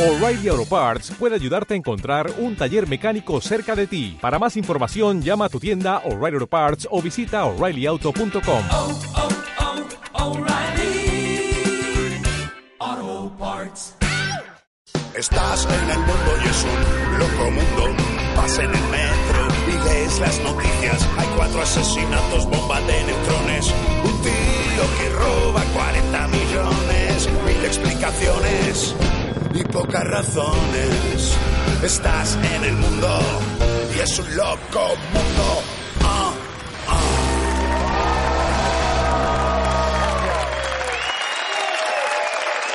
O'Reilly 0.00 0.48
Auto 0.48 0.64
Parts 0.64 1.10
puede 1.18 1.34
ayudarte 1.34 1.74
a 1.74 1.76
encontrar 1.76 2.32
un 2.38 2.56
taller 2.56 2.88
mecánico 2.88 3.38
cerca 3.42 3.76
de 3.76 3.86
ti. 3.86 4.16
Para 4.18 4.38
más 4.38 4.56
información, 4.56 5.20
llama 5.20 5.44
a 5.44 5.48
tu 5.50 5.60
tienda 5.60 5.98
O'Reilly 6.06 6.36
Auto 6.36 6.46
Parts 6.46 6.88
o 6.90 7.02
visita 7.02 7.44
oreillyauto.com. 7.44 8.62
oh, 8.70 8.98
oh, 12.80 13.32
Parts. 13.38 13.94
Estás 15.14 15.66
en 15.66 15.90
el 15.90 15.98
mundo 15.98 16.30
y 16.44 16.48
es 16.48 16.64
un 16.64 17.18
loco 17.18 17.50
mundo. 17.50 18.02
Vas 18.38 18.58
en 18.58 18.70
el 18.70 18.70
metro 18.70 19.48
y 19.68 19.84
lees 19.86 20.18
las 20.18 20.40
noticias. 20.40 21.08
Hay 21.18 21.28
cuatro 21.36 21.60
asesinatos, 21.60 22.46
bomba 22.48 22.80
de 22.80 23.04
neutrones. 23.04 23.74
Un 24.02 24.22
tío 24.22 24.82
que 24.98 25.10
roba 25.10 25.62
40 25.74 26.28
millones. 26.28 27.28
Mil 27.44 27.64
explicaciones 27.66 28.96
y 29.54 29.64
pocas 29.64 30.04
razones. 30.04 31.38
Estás 31.82 32.36
en 32.36 32.64
el 32.64 32.72
mundo 32.74 33.18
y 33.94 34.00
es 34.00 34.18
un 34.18 34.36
loco 34.36 34.88
mundo. 35.12 35.62
Ah, 36.02 36.32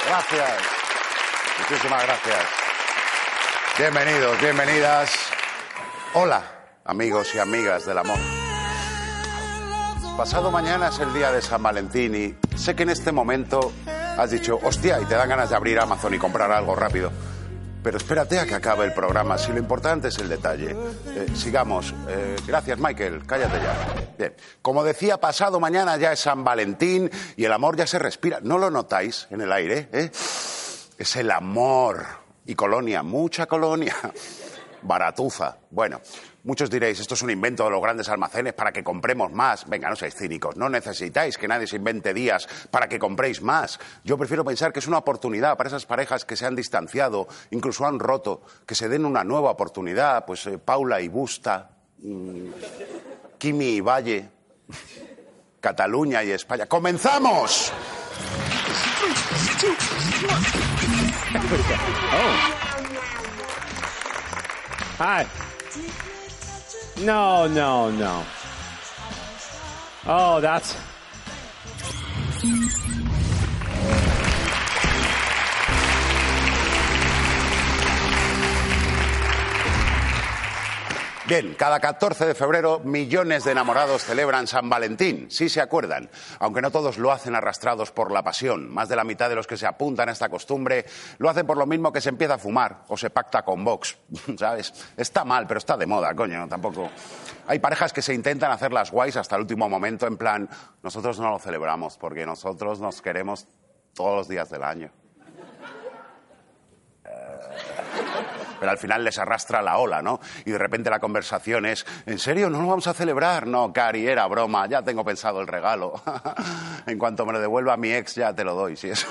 Gracias. 0.08 0.60
Muchísimas 1.60 2.04
gracias. 2.04 2.46
Bienvenidos, 3.78 4.42
bienvenidas. 4.42 5.12
Hola, 6.14 6.44
amigos 6.86 7.34
y 7.36 7.40
amigas 7.40 7.86
del 7.86 7.98
amor. 7.98 8.18
Pasado 10.18 10.50
mañana 10.50 10.88
es 10.90 11.00
el 11.00 11.14
día 11.14 11.32
de 11.32 11.42
San 11.42 11.62
Valentín 11.62 12.16
y 12.16 12.58
sé 12.58 12.76
que 12.76 12.84
en 12.84 12.90
este 12.90 13.12
momento 13.12 13.74
has 14.18 14.32
dicho, 14.32 14.60
hostia, 14.64 15.00
y 15.02 15.06
te 15.06 15.16
dan 15.16 15.30
ganas 15.30 15.50
de 15.50 15.56
abrir 15.56 15.80
Amazon 15.80 16.14
y 16.14 16.18
comprar 16.18 16.52
algo 16.52 16.76
rápido. 16.76 17.12
Pero 17.84 17.98
espérate 17.98 18.40
a 18.40 18.46
que 18.48 18.56
acabe 18.56 18.86
el 18.86 18.94
programa, 18.94 19.38
si 19.38 19.52
lo 19.52 19.60
importante 19.60 20.08
es 20.08 20.18
el 20.18 20.28
detalle. 20.28 20.72
Eh, 20.72 21.28
sigamos. 21.36 21.94
Eh, 22.08 22.36
gracias, 22.48 22.80
Michael. 22.80 23.24
Cállate 23.28 23.58
ya. 23.62 23.76
Bien. 24.18 24.36
Como 24.64 24.84
decía, 24.84 25.18
pasado 25.20 25.60
mañana 25.60 25.96
ya 25.98 26.12
es 26.12 26.20
San 26.20 26.44
Valentín 26.44 27.12
y 27.38 27.46
el 27.46 27.54
amor 27.54 27.78
ya 27.78 27.86
se 27.86 28.00
respira. 28.00 28.40
¿No 28.42 28.58
lo 28.58 28.72
notáis 28.72 29.28
en 29.30 29.42
el 29.42 29.52
aire? 29.52 29.88
eh? 29.92 30.10
Es 30.98 31.16
el 31.16 31.30
amor. 31.30 32.06
Y 32.48 32.56
colonia, 32.56 33.04
mucha 33.04 33.46
colonia. 33.46 33.96
Baratuza. 34.82 35.58
Bueno, 35.70 36.02
muchos 36.46 36.70
diréis, 36.70 37.00
esto 37.00 37.16
es 37.16 37.22
un 37.22 37.32
invento 37.32 37.66
de 37.66 37.72
los 37.72 37.82
grandes 37.82 38.08
almacenes 38.08 38.54
para 38.54 38.72
que 38.72 38.84
compremos 38.84 39.32
más. 39.32 39.68
Venga, 39.68 39.90
no 39.90 39.96
seáis 39.96 40.16
cínicos. 40.16 40.56
No 40.56 40.70
necesitáis 40.70 41.38
que 41.38 41.48
nadie 41.48 41.68
se 41.68 41.76
invente 41.76 42.14
días 42.14 42.48
para 42.72 42.88
que 42.88 42.98
compréis 42.98 43.42
más. 43.42 43.80
Yo 44.04 44.18
prefiero 44.18 44.46
pensar 44.46 44.72
que 44.72 44.80
es 44.80 44.88
una 44.88 45.00
oportunidad 45.00 45.58
para 45.58 45.68
esas 45.68 45.86
parejas 45.86 46.24
que 46.24 46.36
se 46.36 46.46
han 46.46 46.56
distanciado, 46.56 47.28
incluso 47.52 47.86
han 47.86 48.00
roto, 48.00 48.44
que 48.66 48.76
se 48.76 48.88
den 48.88 49.06
una 49.06 49.24
nueva 49.24 49.50
oportunidad. 49.52 50.26
Pues 50.26 50.46
eh, 50.48 50.58
Paula 50.58 51.02
y 51.02 51.10
Busta, 51.10 51.70
mm, 52.00 52.48
Kimi 53.38 53.76
y 53.76 53.82
Valle, 53.82 54.30
Cataluña 55.60 56.24
y 56.24 56.32
España. 56.32 56.68
¡Comenzamos! 56.68 57.74
Hi. 64.98 65.26
No, 67.02 67.46
no, 67.48 67.92
no. 67.92 68.26
Oh, 70.08 70.40
that's. 70.40 70.78
Bien, 81.28 81.56
cada 81.56 81.80
14 81.80 82.24
de 82.24 82.36
febrero 82.36 82.82
millones 82.84 83.46
de 83.46 83.52
enamorados 83.52 84.04
celebran 84.04 84.46
San 84.46 84.70
Valentín, 84.70 85.26
sí 85.32 85.50
se 85.50 85.60
acuerdan, 85.60 86.08
aunque 86.38 86.62
no 86.62 86.70
todos 86.70 87.00
lo 87.00 87.12
hacen 87.12 87.34
arrastrados 87.34 87.92
por 87.92 88.12
la 88.12 88.22
pasión. 88.22 88.72
Más 88.72 88.90
de 88.90 88.96
la 88.96 89.04
mitad 89.04 89.28
de 89.28 89.34
los 89.34 89.48
que 89.48 89.58
se 89.58 89.66
apuntan 89.66 90.08
a 90.08 90.12
esta 90.12 90.30
costumbre 90.30 90.86
lo 91.18 91.28
hacen 91.28 91.48
por 91.48 91.58
lo 91.58 91.66
mismo 91.66 91.92
que 91.92 92.00
se 92.00 92.10
empieza 92.10 92.36
a 92.36 92.38
fumar 92.38 92.84
o 92.90 92.96
se 92.96 93.10
pacta 93.10 93.44
con 93.44 93.66
Vox, 93.66 93.98
¿sabes? 94.38 94.72
Está 94.96 95.26
mal, 95.26 95.48
pero 95.48 95.58
está 95.58 95.76
de 95.76 95.88
moda, 95.88 96.14
coño, 96.14 96.48
tampoco. 96.48 96.92
Hay 97.48 97.58
parejas 97.58 97.92
que 97.92 98.04
se 98.04 98.14
intentan 98.14 98.52
hacer 98.52 98.72
las 98.72 98.92
guays 98.92 99.18
hasta 99.18 99.36
el 99.36 99.42
último 99.42 99.68
momento 99.68 100.06
en 100.06 100.18
plan, 100.18 100.48
nosotros 100.84 101.20
no 101.20 101.32
lo 101.32 101.40
celebramos 101.40 101.98
porque 101.98 102.28
nosotros 102.28 102.80
nos 102.80 103.02
queremos 103.02 103.48
todos 103.96 104.16
los 104.16 104.28
días 104.28 104.52
del 104.52 104.64
año. 104.64 104.92
Pero 108.60 108.72
al 108.72 108.78
final 108.78 109.04
les 109.04 109.18
arrastra 109.18 109.62
la 109.62 109.78
ola, 109.78 110.02
¿no? 110.02 110.20
Y 110.46 110.52
de 110.52 110.58
repente 110.58 110.90
la 110.90 111.00
conversación 111.00 111.66
es, 111.66 111.86
¿en 112.06 112.20
serio? 112.20 112.50
¿No 112.50 112.62
lo 112.62 112.68
vamos 112.68 112.88
a 112.88 112.94
celebrar? 112.94 113.48
No, 113.48 113.72
Cari, 113.74 114.08
era 114.08 114.28
broma, 114.28 114.68
ya 114.68 114.82
tengo 114.82 115.04
pensado 115.04 115.42
el 115.42 115.48
regalo. 115.48 116.02
en 116.88 116.98
cuanto 116.98 117.26
me 117.26 117.34
lo 117.34 117.40
devuelva 117.40 117.78
mi 117.78 117.92
ex, 117.92 118.16
ya 118.16 118.34
te 118.34 118.44
lo 118.44 118.56
doy, 118.56 118.76
si 118.76 118.90
eso. 118.90 119.08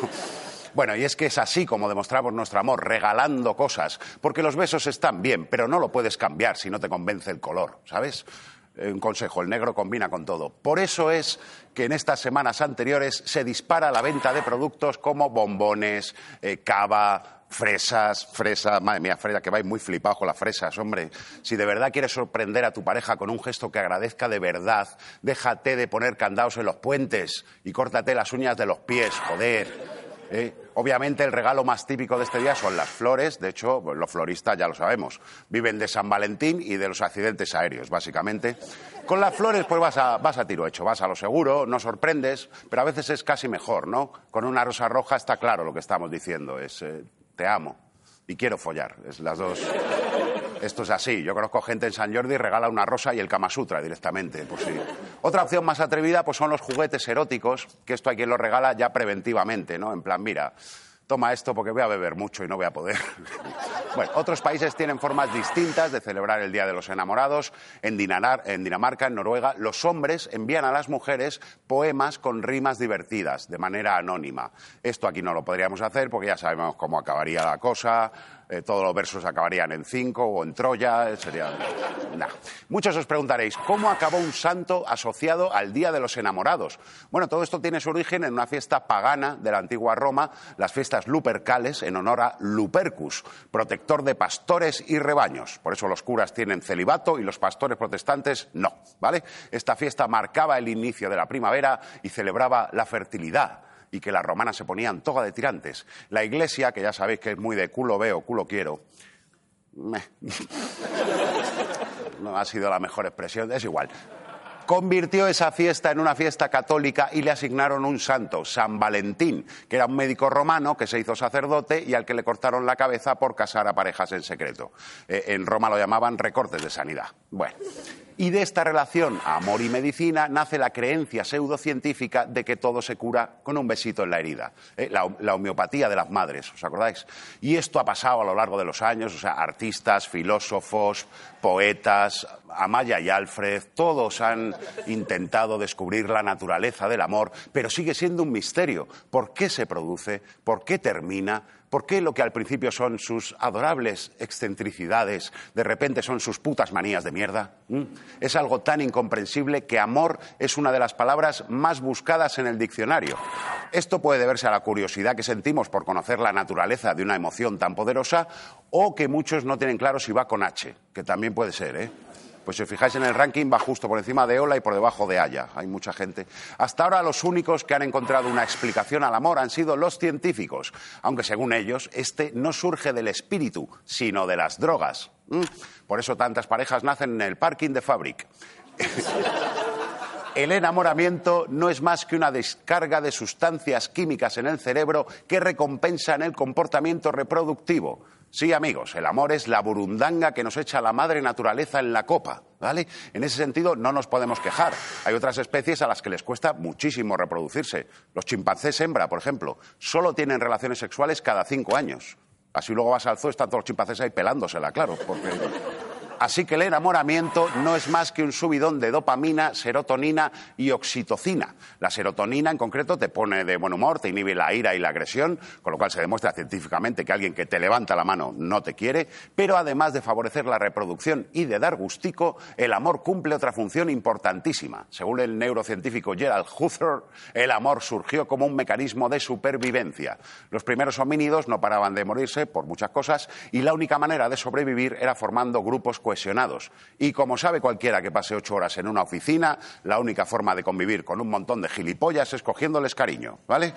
Bueno, 0.75 0.97
y 0.97 1.05
es 1.05 1.15
que 1.15 1.27
es 1.27 1.39
así 1.39 1.65
como 1.65 1.89
demostramos 1.89 2.33
nuestro 2.33 2.59
amor, 2.59 2.85
regalando 2.85 3.55
cosas, 3.55 4.01
porque 4.21 4.43
los 4.43 4.57
besos 4.57 4.87
están 4.89 5.23
bien, 5.23 5.47
pero 5.47 5.69
no 5.69 5.79
lo 5.79 5.93
puedes 5.93 6.19
cambiar 6.19 6.57
si 6.57 6.69
no 6.69 6.81
te 6.81 6.89
convence 6.89 7.31
el 7.31 7.39
color, 7.39 7.79
¿sabes? 7.85 8.27
Un 8.77 8.99
consejo, 8.99 9.41
el 9.41 9.49
negro 9.49 9.73
combina 9.73 10.09
con 10.09 10.25
todo. 10.25 10.51
Por 10.51 10.81
eso 10.81 11.11
es 11.11 11.39
que 11.73 11.85
en 11.85 11.93
estas 11.93 12.19
semanas 12.19 12.61
anteriores 12.61 13.23
se 13.25 13.45
dispara 13.45 13.93
la 13.93 14.03
venta 14.03 14.33
de 14.33 14.43
productos 14.43 14.99
como 14.99 15.31
bombones, 15.31 16.15
eh, 16.43 16.59
cava, 16.59 17.45
fresas, 17.49 18.27
fresa, 18.33 18.81
madre 18.81 19.01
mía, 19.01 19.17
fresa, 19.17 19.41
que 19.41 19.51
vais 19.51 19.65
muy 19.65 19.79
flipados 19.79 20.19
con 20.19 20.27
las 20.27 20.37
fresas, 20.37 20.77
hombre. 20.79 21.11
Si 21.43 21.55
de 21.55 21.65
verdad 21.65 21.93
quieres 21.93 22.13
sorprender 22.13 22.65
a 22.65 22.73
tu 22.73 22.83
pareja 22.83 23.17
con 23.17 23.31
un 23.31 23.43
gesto 23.43 23.71
que 23.71 23.79
agradezca 23.79 24.29
de 24.29 24.41
verdad, 24.41 24.89
déjate 25.23 25.77
de 25.77 25.87
poner 25.87 26.17
candados 26.17 26.57
en 26.57 26.67
los 26.67 26.77
puentes 26.77 27.45
y 27.63 27.71
córtate 27.71 28.15
las 28.15 28.33
uñas 28.33 28.57
de 28.57 28.67
los 28.67 28.81
pies, 28.81 29.15
joder. 29.29 30.04
¿Eh? 30.31 30.55
Obviamente 30.75 31.25
el 31.25 31.33
regalo 31.33 31.65
más 31.65 31.87
típico 31.87 32.19
de 32.19 32.25
este 32.25 32.39
día 32.39 32.55
son 32.55 32.77
las 32.77 32.89
flores, 32.89 33.39
de 33.39 33.51
hecho 33.51 33.81
pues, 33.83 33.97
los 33.97 34.11
floristas 34.11 34.57
ya 34.59 34.67
lo 34.67 34.75
sabemos, 34.75 35.21
viven 35.49 35.79
de 35.79 35.87
San 35.87 36.09
Valentín 36.09 36.61
y 36.61 36.77
de 36.77 36.89
los 36.89 37.01
accidentes 37.01 37.55
aéreos, 37.55 37.91
básicamente. 37.91 38.57
Con 39.07 39.21
las 39.21 39.35
flores 39.35 39.65
pues 39.67 39.81
vas 39.81 39.97
a, 39.99 40.19
vas 40.19 40.39
a 40.39 40.47
tiro 40.47 40.67
hecho, 40.67 40.85
vas 40.85 41.01
a 41.03 41.09
lo 41.09 41.15
seguro, 41.15 41.67
no 41.67 41.79
sorprendes, 41.79 42.49
pero 42.69 42.83
a 42.83 42.85
veces 42.85 43.11
es 43.11 43.23
casi 43.23 43.49
mejor, 43.49 43.87
¿no? 43.87 44.13
Con 44.31 44.45
una 44.45 44.65
rosa 44.65 44.89
roja 44.89 45.17
está 45.17 45.37
claro 45.37 45.65
lo 45.65 45.73
que 45.73 45.81
estamos 45.81 46.11
diciendo, 46.11 46.59
es 46.59 46.83
eh, 46.83 47.05
te 47.37 47.47
amo 47.47 47.77
y 48.27 48.37
quiero 48.37 48.59
follar, 48.59 48.97
es 49.07 49.21
las 49.21 49.39
dos. 49.39 49.61
Esto 50.65 50.83
es 50.83 50.89
así. 50.89 51.23
Yo 51.23 51.35
conozco 51.35 51.61
gente 51.61 51.85
en 51.85 51.93
San 51.93 52.15
Jordi 52.15 52.39
regala 52.39 52.71
una 52.71 52.87
rosa 52.87 53.13
y 53.13 53.21
el 53.21 53.29
Kama 53.29 53.51
Sutra 53.51 53.83
directamente. 53.83 54.47
Si. 54.57 54.81
Otra 55.21 55.43
opción 55.43 55.63
más 55.63 55.79
atrevida 55.79 56.25
pues 56.25 56.39
son 56.39 56.49
los 56.49 56.63
juguetes 56.63 57.07
eróticos, 57.07 57.69
que 57.85 57.93
esto 57.93 58.09
hay 58.09 58.17
quien 58.17 58.31
lo 58.31 58.39
regala 58.39 58.73
ya 58.73 58.91
preventivamente, 58.91 59.79
¿no? 59.79 59.93
En 59.93 60.01
plan, 60.01 60.23
mira, 60.23 60.55
toma 61.07 61.35
esto 61.35 61.55
porque 61.55 61.71
voy 61.71 61.83
a 61.83 61.87
beber 61.87 62.15
mucho 62.15 62.45
y 62.45 62.49
no 62.49 62.57
voy 62.57 62.65
a 62.65 62.73
poder. 62.73 62.97
bueno, 63.95 64.13
otros 64.15 64.41
países 64.41 64.75
tienen 64.75 64.99
formas 64.99 65.35
distintas 65.35 65.93
de 65.93 66.01
celebrar 66.01 66.41
el 66.41 66.51
Día 66.51 66.67
de 66.67 66.73
los 66.73 66.89
Enamorados. 66.89 67.53
En, 67.83 68.01
en 68.01 68.65
Dinamarca, 68.65 69.07
en 69.07 69.15
Noruega, 69.15 69.55
los 69.59 69.85
hombres 69.85 70.31
envían 70.33 70.65
a 70.65 70.73
las 70.73 70.89
mujeres 70.89 71.43
poemas 71.67 72.19
con 72.19 72.43
rimas 72.43 72.79
divertidas, 72.79 73.51
de 73.51 73.59
manera 73.59 73.99
anónima. 73.99 74.51
Esto 74.83 75.07
aquí 75.07 75.21
no 75.21 75.35
lo 75.35 75.45
podríamos 75.45 75.83
hacer 75.83 76.09
porque 76.09 76.29
ya 76.29 76.39
sabemos 76.39 76.77
cómo 76.77 76.99
acabaría 76.99 77.45
la 77.45 77.59
cosa. 77.59 78.11
Eh, 78.49 78.63
todos 78.63 78.83
los 78.83 78.95
versos 78.95 79.25
acabarían 79.25 79.73
en 79.73 79.85
cinco 79.85 80.25
o 80.25 80.43
en 80.43 80.55
Troya. 80.55 81.17
Sería... 81.17 81.57
Muchos 82.69 82.97
os 82.97 83.07
preguntaréis, 83.07 83.57
¿cómo 83.57 83.91
acabó 83.91 84.19
un 84.19 84.33
santo 84.33 84.85
asociado 84.87 85.53
al 85.53 85.73
Día 85.73 85.93
de 85.93 86.01
los 86.01 86.17
Enamorados? 86.17 86.79
Bueno, 87.11 87.29
todo 87.29 87.43
esto 87.43 87.61
tiene 87.61 87.81
su 87.81 87.91
origen 87.91 88.25
en 88.25 88.33
una 88.33 88.47
fiesta 88.47 88.87
pagana 88.87 89.37
de 89.37 89.51
la 89.51 89.59
antigua 89.59 89.95
Roma, 89.95 90.31
las 90.57 90.73
fiestas 90.73 91.07
Lupercales, 91.07 91.83
en 91.83 91.97
honor 91.97 92.21
a 92.21 92.37
Lupercus, 92.41 93.25
protector 93.51 94.03
de 94.03 94.15
pastores 94.15 94.85
y 94.87 94.99
rebaños. 94.99 95.59
Por 95.59 95.73
eso 95.73 95.89
los 95.89 96.03
curas 96.03 96.33
tienen 96.33 96.63
celibato 96.63 97.19
y 97.19 97.23
los 97.23 97.39
pastores 97.39 97.79
protestantes 97.79 98.49
no, 98.55 98.79
¿vale? 99.01 99.25
Esta 99.51 99.77
fiesta 99.77 100.07
marcaba 100.07 100.59
el 100.59 100.69
inicio 100.69 101.11
de 101.11 101.17
la 101.17 101.27
primavera 101.27 101.81
y 102.03 102.09
celebraba 102.09 102.69
la 102.73 102.87
fertilidad 102.87 103.64
y 103.95 104.01
que 104.01 104.11
las 104.11 104.25
romanas 104.25 104.57
se 104.57 104.65
ponían 104.65 105.03
toga 105.03 105.23
de 105.23 105.31
tirantes. 105.31 105.87
La 106.11 106.25
iglesia, 106.25 106.73
que 106.73 106.83
ya 106.83 106.93
sabéis 106.93 107.21
que 107.21 107.31
es 107.31 107.39
muy 107.39 107.55
de 107.55 107.69
culo 107.69 107.97
veo, 107.97 108.23
culo 108.23 108.45
quiero, 108.45 108.81
no 112.21 112.37
ha 112.37 112.45
sido 112.45 112.69
la 112.69 112.81
mejor 112.81 113.07
expresión, 113.07 113.53
es 113.53 113.63
igual. 113.63 113.89
Convirtió 114.67 115.29
esa 115.29 115.53
fiesta 115.53 115.93
en 115.93 116.01
una 116.01 116.17
fiesta 116.17 116.49
católica 116.49 117.11
y 117.13 117.23
le 117.23 117.31
asignaron 117.31 117.85
un 117.85 118.01
santo, 118.01 118.45
San 118.45 118.81
Valentín, 118.81 119.47
que 119.69 119.77
era 119.77 119.87
un 119.87 119.95
médico 119.95 120.29
romano 120.29 120.77
que 120.77 120.89
se 120.89 120.99
hizo 120.99 121.15
sacerdote 121.15 121.85
y 121.87 121.95
al 121.95 122.05
que 122.05 122.15
le 122.15 122.25
cortaron 122.25 122.67
la 122.67 122.75
cabeza 122.75 123.15
por 123.15 123.37
casar 123.37 123.69
a 123.69 123.75
parejas 123.75 124.11
en 124.13 124.23
secreto. 124.23 124.73
Eh, 125.07 125.25
en 125.29 125.47
Roma 125.47 125.69
lo 125.69 125.79
llamaban 125.79 126.19
recortes 126.19 126.63
de 126.63 126.71
sanidad. 126.71 127.09
Bueno. 127.31 127.55
Y 128.17 128.31
de 128.31 128.43
esta 128.43 128.63
relación 128.63 129.21
amor 129.25 129.61
y 129.61 129.69
medicina 129.69 130.29
nace 130.29 130.57
la 130.57 130.71
creencia 130.71 131.25
pseudocientífica 131.25 132.27
de 132.27 132.45
que 132.45 132.57
todo 132.57 132.81
se 132.81 132.97
cura 132.97 133.39
con 133.43 133.59
un 133.59 133.67
besito 133.67 134.05
en 134.05 134.11
la 134.11 134.21
herida. 134.21 134.53
¿eh? 134.77 134.89
La, 134.91 135.09
la 135.19 135.35
homeopatía 135.35 135.89
de 135.89 135.97
las 135.97 136.11
madres, 136.11 136.53
¿os 136.53 136.63
acordáis? 136.63 137.07
Y 137.41 137.57
esto 137.57 137.81
ha 137.81 137.85
pasado 137.85 138.23
a 138.23 138.25
lo 138.25 138.35
largo 138.35 138.59
de 138.59 138.65
los 138.65 138.83
años, 138.83 139.15
o 139.15 139.19
sea, 139.19 139.33
artistas, 139.33 140.09
filósofos, 140.09 141.07
poetas, 141.41 142.27
Amaya 142.57 143.01
y 143.01 143.11
Alfred, 143.11 143.63
todos 143.75 144.21
han 144.21 144.55
intentado 144.87 145.59
descubrir 145.59 146.09
la 146.09 146.23
naturaleza 146.23 146.89
del 146.89 147.01
amor, 147.01 147.33
pero 147.53 147.69
sigue 147.69 147.95
siendo 147.95 148.23
un 148.23 148.33
misterio. 148.33 148.87
¿Por 149.11 149.35
qué 149.35 149.49
se 149.49 149.67
produce? 149.67 150.23
¿Por 150.45 150.65
qué 150.65 150.79
termina? 150.79 151.43
¿Por 151.75 151.87
qué 151.87 152.01
lo 152.01 152.15
que 152.15 152.23
al 152.23 152.31
principio 152.31 152.71
son 152.71 153.01
sus 153.01 153.35
adorables 153.41 154.13
excentricidades, 154.21 155.33
de 155.57 155.65
repente 155.65 156.03
son 156.03 156.21
sus 156.21 156.39
putas 156.39 156.71
manías 156.71 157.03
de 157.03 157.11
mierda? 157.11 157.57
¿Mm? 157.67 157.83
Es 158.21 158.37
algo 158.37 158.61
tan 158.61 158.81
incomprensible 158.81 159.67
que 159.67 159.81
amor 159.81 160.21
es 160.39 160.57
una 160.57 160.71
de 160.71 160.79
las 160.79 160.95
palabras 160.95 161.45
más 161.49 161.81
buscadas 161.81 162.39
en 162.39 162.47
el 162.47 162.61
diccionario. 162.61 163.17
Esto 163.73 164.01
puede 164.01 164.21
deberse 164.21 164.47
a 164.47 164.53
la 164.53 164.61
curiosidad 164.61 165.17
que 165.17 165.25
sentimos 165.25 165.69
por 165.69 165.85
conocer 165.85 166.21
la 166.21 166.33
naturaleza 166.33 166.95
de 166.95 167.03
una 167.03 167.17
emoción 167.17 167.59
tan 167.59 167.75
poderosa 167.75 168.29
o 168.71 168.95
que 168.95 169.09
muchos 169.09 169.45
no 169.45 169.59
tienen 169.59 169.77
claro 169.77 169.99
si 169.99 170.13
va 170.13 170.29
con 170.29 170.45
H, 170.45 170.77
que 170.93 171.03
también 171.03 171.35
puede 171.35 171.51
ser, 171.51 171.75
¿eh? 171.75 171.91
Pues 172.45 172.57
si 172.57 172.63
os 172.63 172.69
fijáis 172.69 172.95
en 172.97 173.05
el 173.05 173.15
ranking 173.15 173.51
va 173.53 173.59
justo 173.59 173.89
por 173.89 173.99
encima 173.99 174.27
de 174.27 174.39
Ola 174.39 174.57
y 174.57 174.61
por 174.61 174.75
debajo 174.75 175.07
de 175.07 175.19
Haya. 175.19 175.49
Hay 175.55 175.67
mucha 175.67 175.93
gente. 175.93 176.27
Hasta 176.59 176.85
ahora 176.85 177.03
los 177.03 177.25
únicos 177.25 177.65
que 177.65 177.75
han 177.75 177.83
encontrado 177.83 178.29
una 178.29 178.43
explicación 178.43 179.03
al 179.03 179.15
amor 179.15 179.39
han 179.39 179.51
sido 179.51 179.77
los 179.77 179.99
científicos, 179.99 180.73
aunque 181.03 181.23
según 181.23 181.53
ellos 181.53 181.89
este 181.93 182.33
no 182.35 182.53
surge 182.53 182.93
del 182.93 183.09
espíritu, 183.09 183.69
sino 183.85 184.27
de 184.27 184.37
las 184.37 184.61
drogas. 184.61 185.11
¿Mm? 185.29 185.43
Por 185.87 186.01
eso 186.01 186.17
tantas 186.17 186.47
parejas 186.47 186.85
nacen 186.85 187.15
en 187.15 187.23
el 187.23 187.37
parking 187.37 187.71
de 187.71 187.81
Fabric. 187.81 188.27
El 190.35 190.51
enamoramiento 190.51 191.47
no 191.49 191.71
es 191.71 191.81
más 191.81 192.05
que 192.05 192.17
una 192.17 192.33
descarga 192.33 193.01
de 193.01 193.13
sustancias 193.13 193.89
químicas 193.89 194.37
en 194.37 194.49
el 194.49 194.59
cerebro 194.59 195.07
que 195.29 195.39
recompensan 195.39 196.23
el 196.23 196.33
comportamiento 196.33 197.13
reproductivo. 197.13 198.05
Sí, 198.35 198.53
amigos, 198.53 198.97
el 198.97 199.07
amor 199.07 199.31
es 199.31 199.47
la 199.47 199.63
burundanga 199.63 200.33
que 200.33 200.43
nos 200.43 200.57
echa 200.57 200.81
la 200.81 200.93
madre 200.93 201.23
naturaleza 201.23 201.79
en 201.79 201.93
la 201.93 202.05
copa, 202.05 202.43
¿vale? 202.59 202.89
En 203.13 203.23
ese 203.23 203.37
sentido 203.37 203.77
no 203.77 203.93
nos 203.93 204.09
podemos 204.09 204.41
quejar. 204.41 204.73
Hay 205.05 205.15
otras 205.15 205.39
especies 205.39 205.83
a 205.83 205.87
las 205.87 206.03
que 206.03 206.11
les 206.11 206.25
cuesta 206.25 206.53
muchísimo 206.53 207.17
reproducirse. 207.17 207.87
Los 208.13 208.25
chimpancés 208.25 208.81
hembra, 208.81 209.09
por 209.09 209.21
ejemplo, 209.21 209.59
solo 209.79 210.15
tienen 210.15 210.41
relaciones 210.41 210.81
sexuales 210.81 211.23
cada 211.23 211.45
cinco 211.45 211.77
años. 211.77 212.19
Así 212.53 212.75
luego 212.75 212.91
vas 212.91 213.07
al 213.07 213.19
zoo, 213.19 213.31
están 213.31 213.49
todos 213.49 213.61
los 213.61 213.67
chimpancés 213.67 214.01
ahí 214.01 214.11
pelándosela, 214.11 214.73
claro, 214.73 214.99
porque... 215.07 215.31
Así 216.25 216.47
que 216.47 216.55
el 216.55 216.63
enamoramiento 216.63 217.51
no 217.63 217.77
es 217.77 217.91
más 217.91 218.11
que 218.11 218.23
un 218.23 218.33
subidón 218.33 218.81
de 218.81 218.91
dopamina, 218.91 219.53
serotonina 219.53 220.33
y 220.57 220.71
oxitocina. 220.71 221.55
La 221.81 221.91
serotonina, 221.91 222.51
en 222.51 222.57
concreto, 222.57 222.97
te 222.97 223.11
pone 223.11 223.45
de 223.45 223.59
buen 223.59 223.75
humor, 223.75 224.01
te 224.01 224.09
inhibe 224.09 224.35
la 224.35 224.55
ira 224.55 224.75
y 224.75 224.79
la 224.79 224.89
agresión, 224.89 225.39
con 225.61 225.73
lo 225.73 225.77
cual 225.77 225.91
se 225.91 226.01
demuestra 226.01 226.33
científicamente 226.33 227.05
que 227.05 227.13
alguien 227.13 227.35
que 227.35 227.45
te 227.45 227.61
levanta 227.61 227.95
la 227.95 228.05
mano 228.05 228.33
no 228.35 228.63
te 228.63 228.73
quiere, 228.73 229.07
pero 229.35 229.59
además 229.59 229.93
de 229.93 230.01
favorecer 230.01 230.47
la 230.47 230.59
reproducción 230.59 231.29
y 231.35 231.45
de 231.45 231.59
dar 231.59 231.77
gustico, 231.77 232.39
el 232.57 232.73
amor 232.73 233.03
cumple 233.03 233.35
otra 233.35 233.53
función 233.53 233.91
importantísima. 233.91 234.87
Según 234.89 235.21
el 235.21 235.37
neurocientífico 235.37 236.15
Gerald 236.17 236.47
Huther, 236.59 237.03
el 237.35 237.51
amor 237.51 237.83
surgió 237.83 238.27
como 238.27 238.47
un 238.47 238.57
mecanismo 238.57 239.11
de 239.11 239.21
supervivencia. 239.21 240.17
Los 240.49 240.65
primeros 240.65 240.99
homínidos 240.99 241.49
no 241.49 241.61
paraban 241.61 241.95
de 241.95 242.07
morirse 242.07 242.47
por 242.47 242.65
muchas 242.65 242.89
cosas 242.89 243.29
y 243.53 243.61
la 243.61 243.75
única 243.75 243.99
manera 243.99 244.31
de 244.31 244.39
sobrevivir 244.39 244.97
era 244.99 245.15
formando 245.15 245.63
grupos 245.63 246.01
Y 246.99 247.13
como 247.13 247.37
sabe 247.37 247.61
cualquiera 247.61 248.03
que 248.03 248.11
pase 248.11 248.35
ocho 248.35 248.55
horas 248.55 248.77
en 248.79 248.89
una 248.89 249.03
oficina, 249.03 249.59
la 249.85 249.99
única 249.99 250.25
forma 250.25 250.55
de 250.55 250.63
convivir 250.63 251.05
con 251.05 251.21
un 251.21 251.31
montón 251.31 251.61
de 251.63 251.69
gilipollas 251.69 252.33
es 252.33 252.43
cogiéndoles 252.43 252.95
cariño, 252.95 253.39
¿vale? 253.47 253.75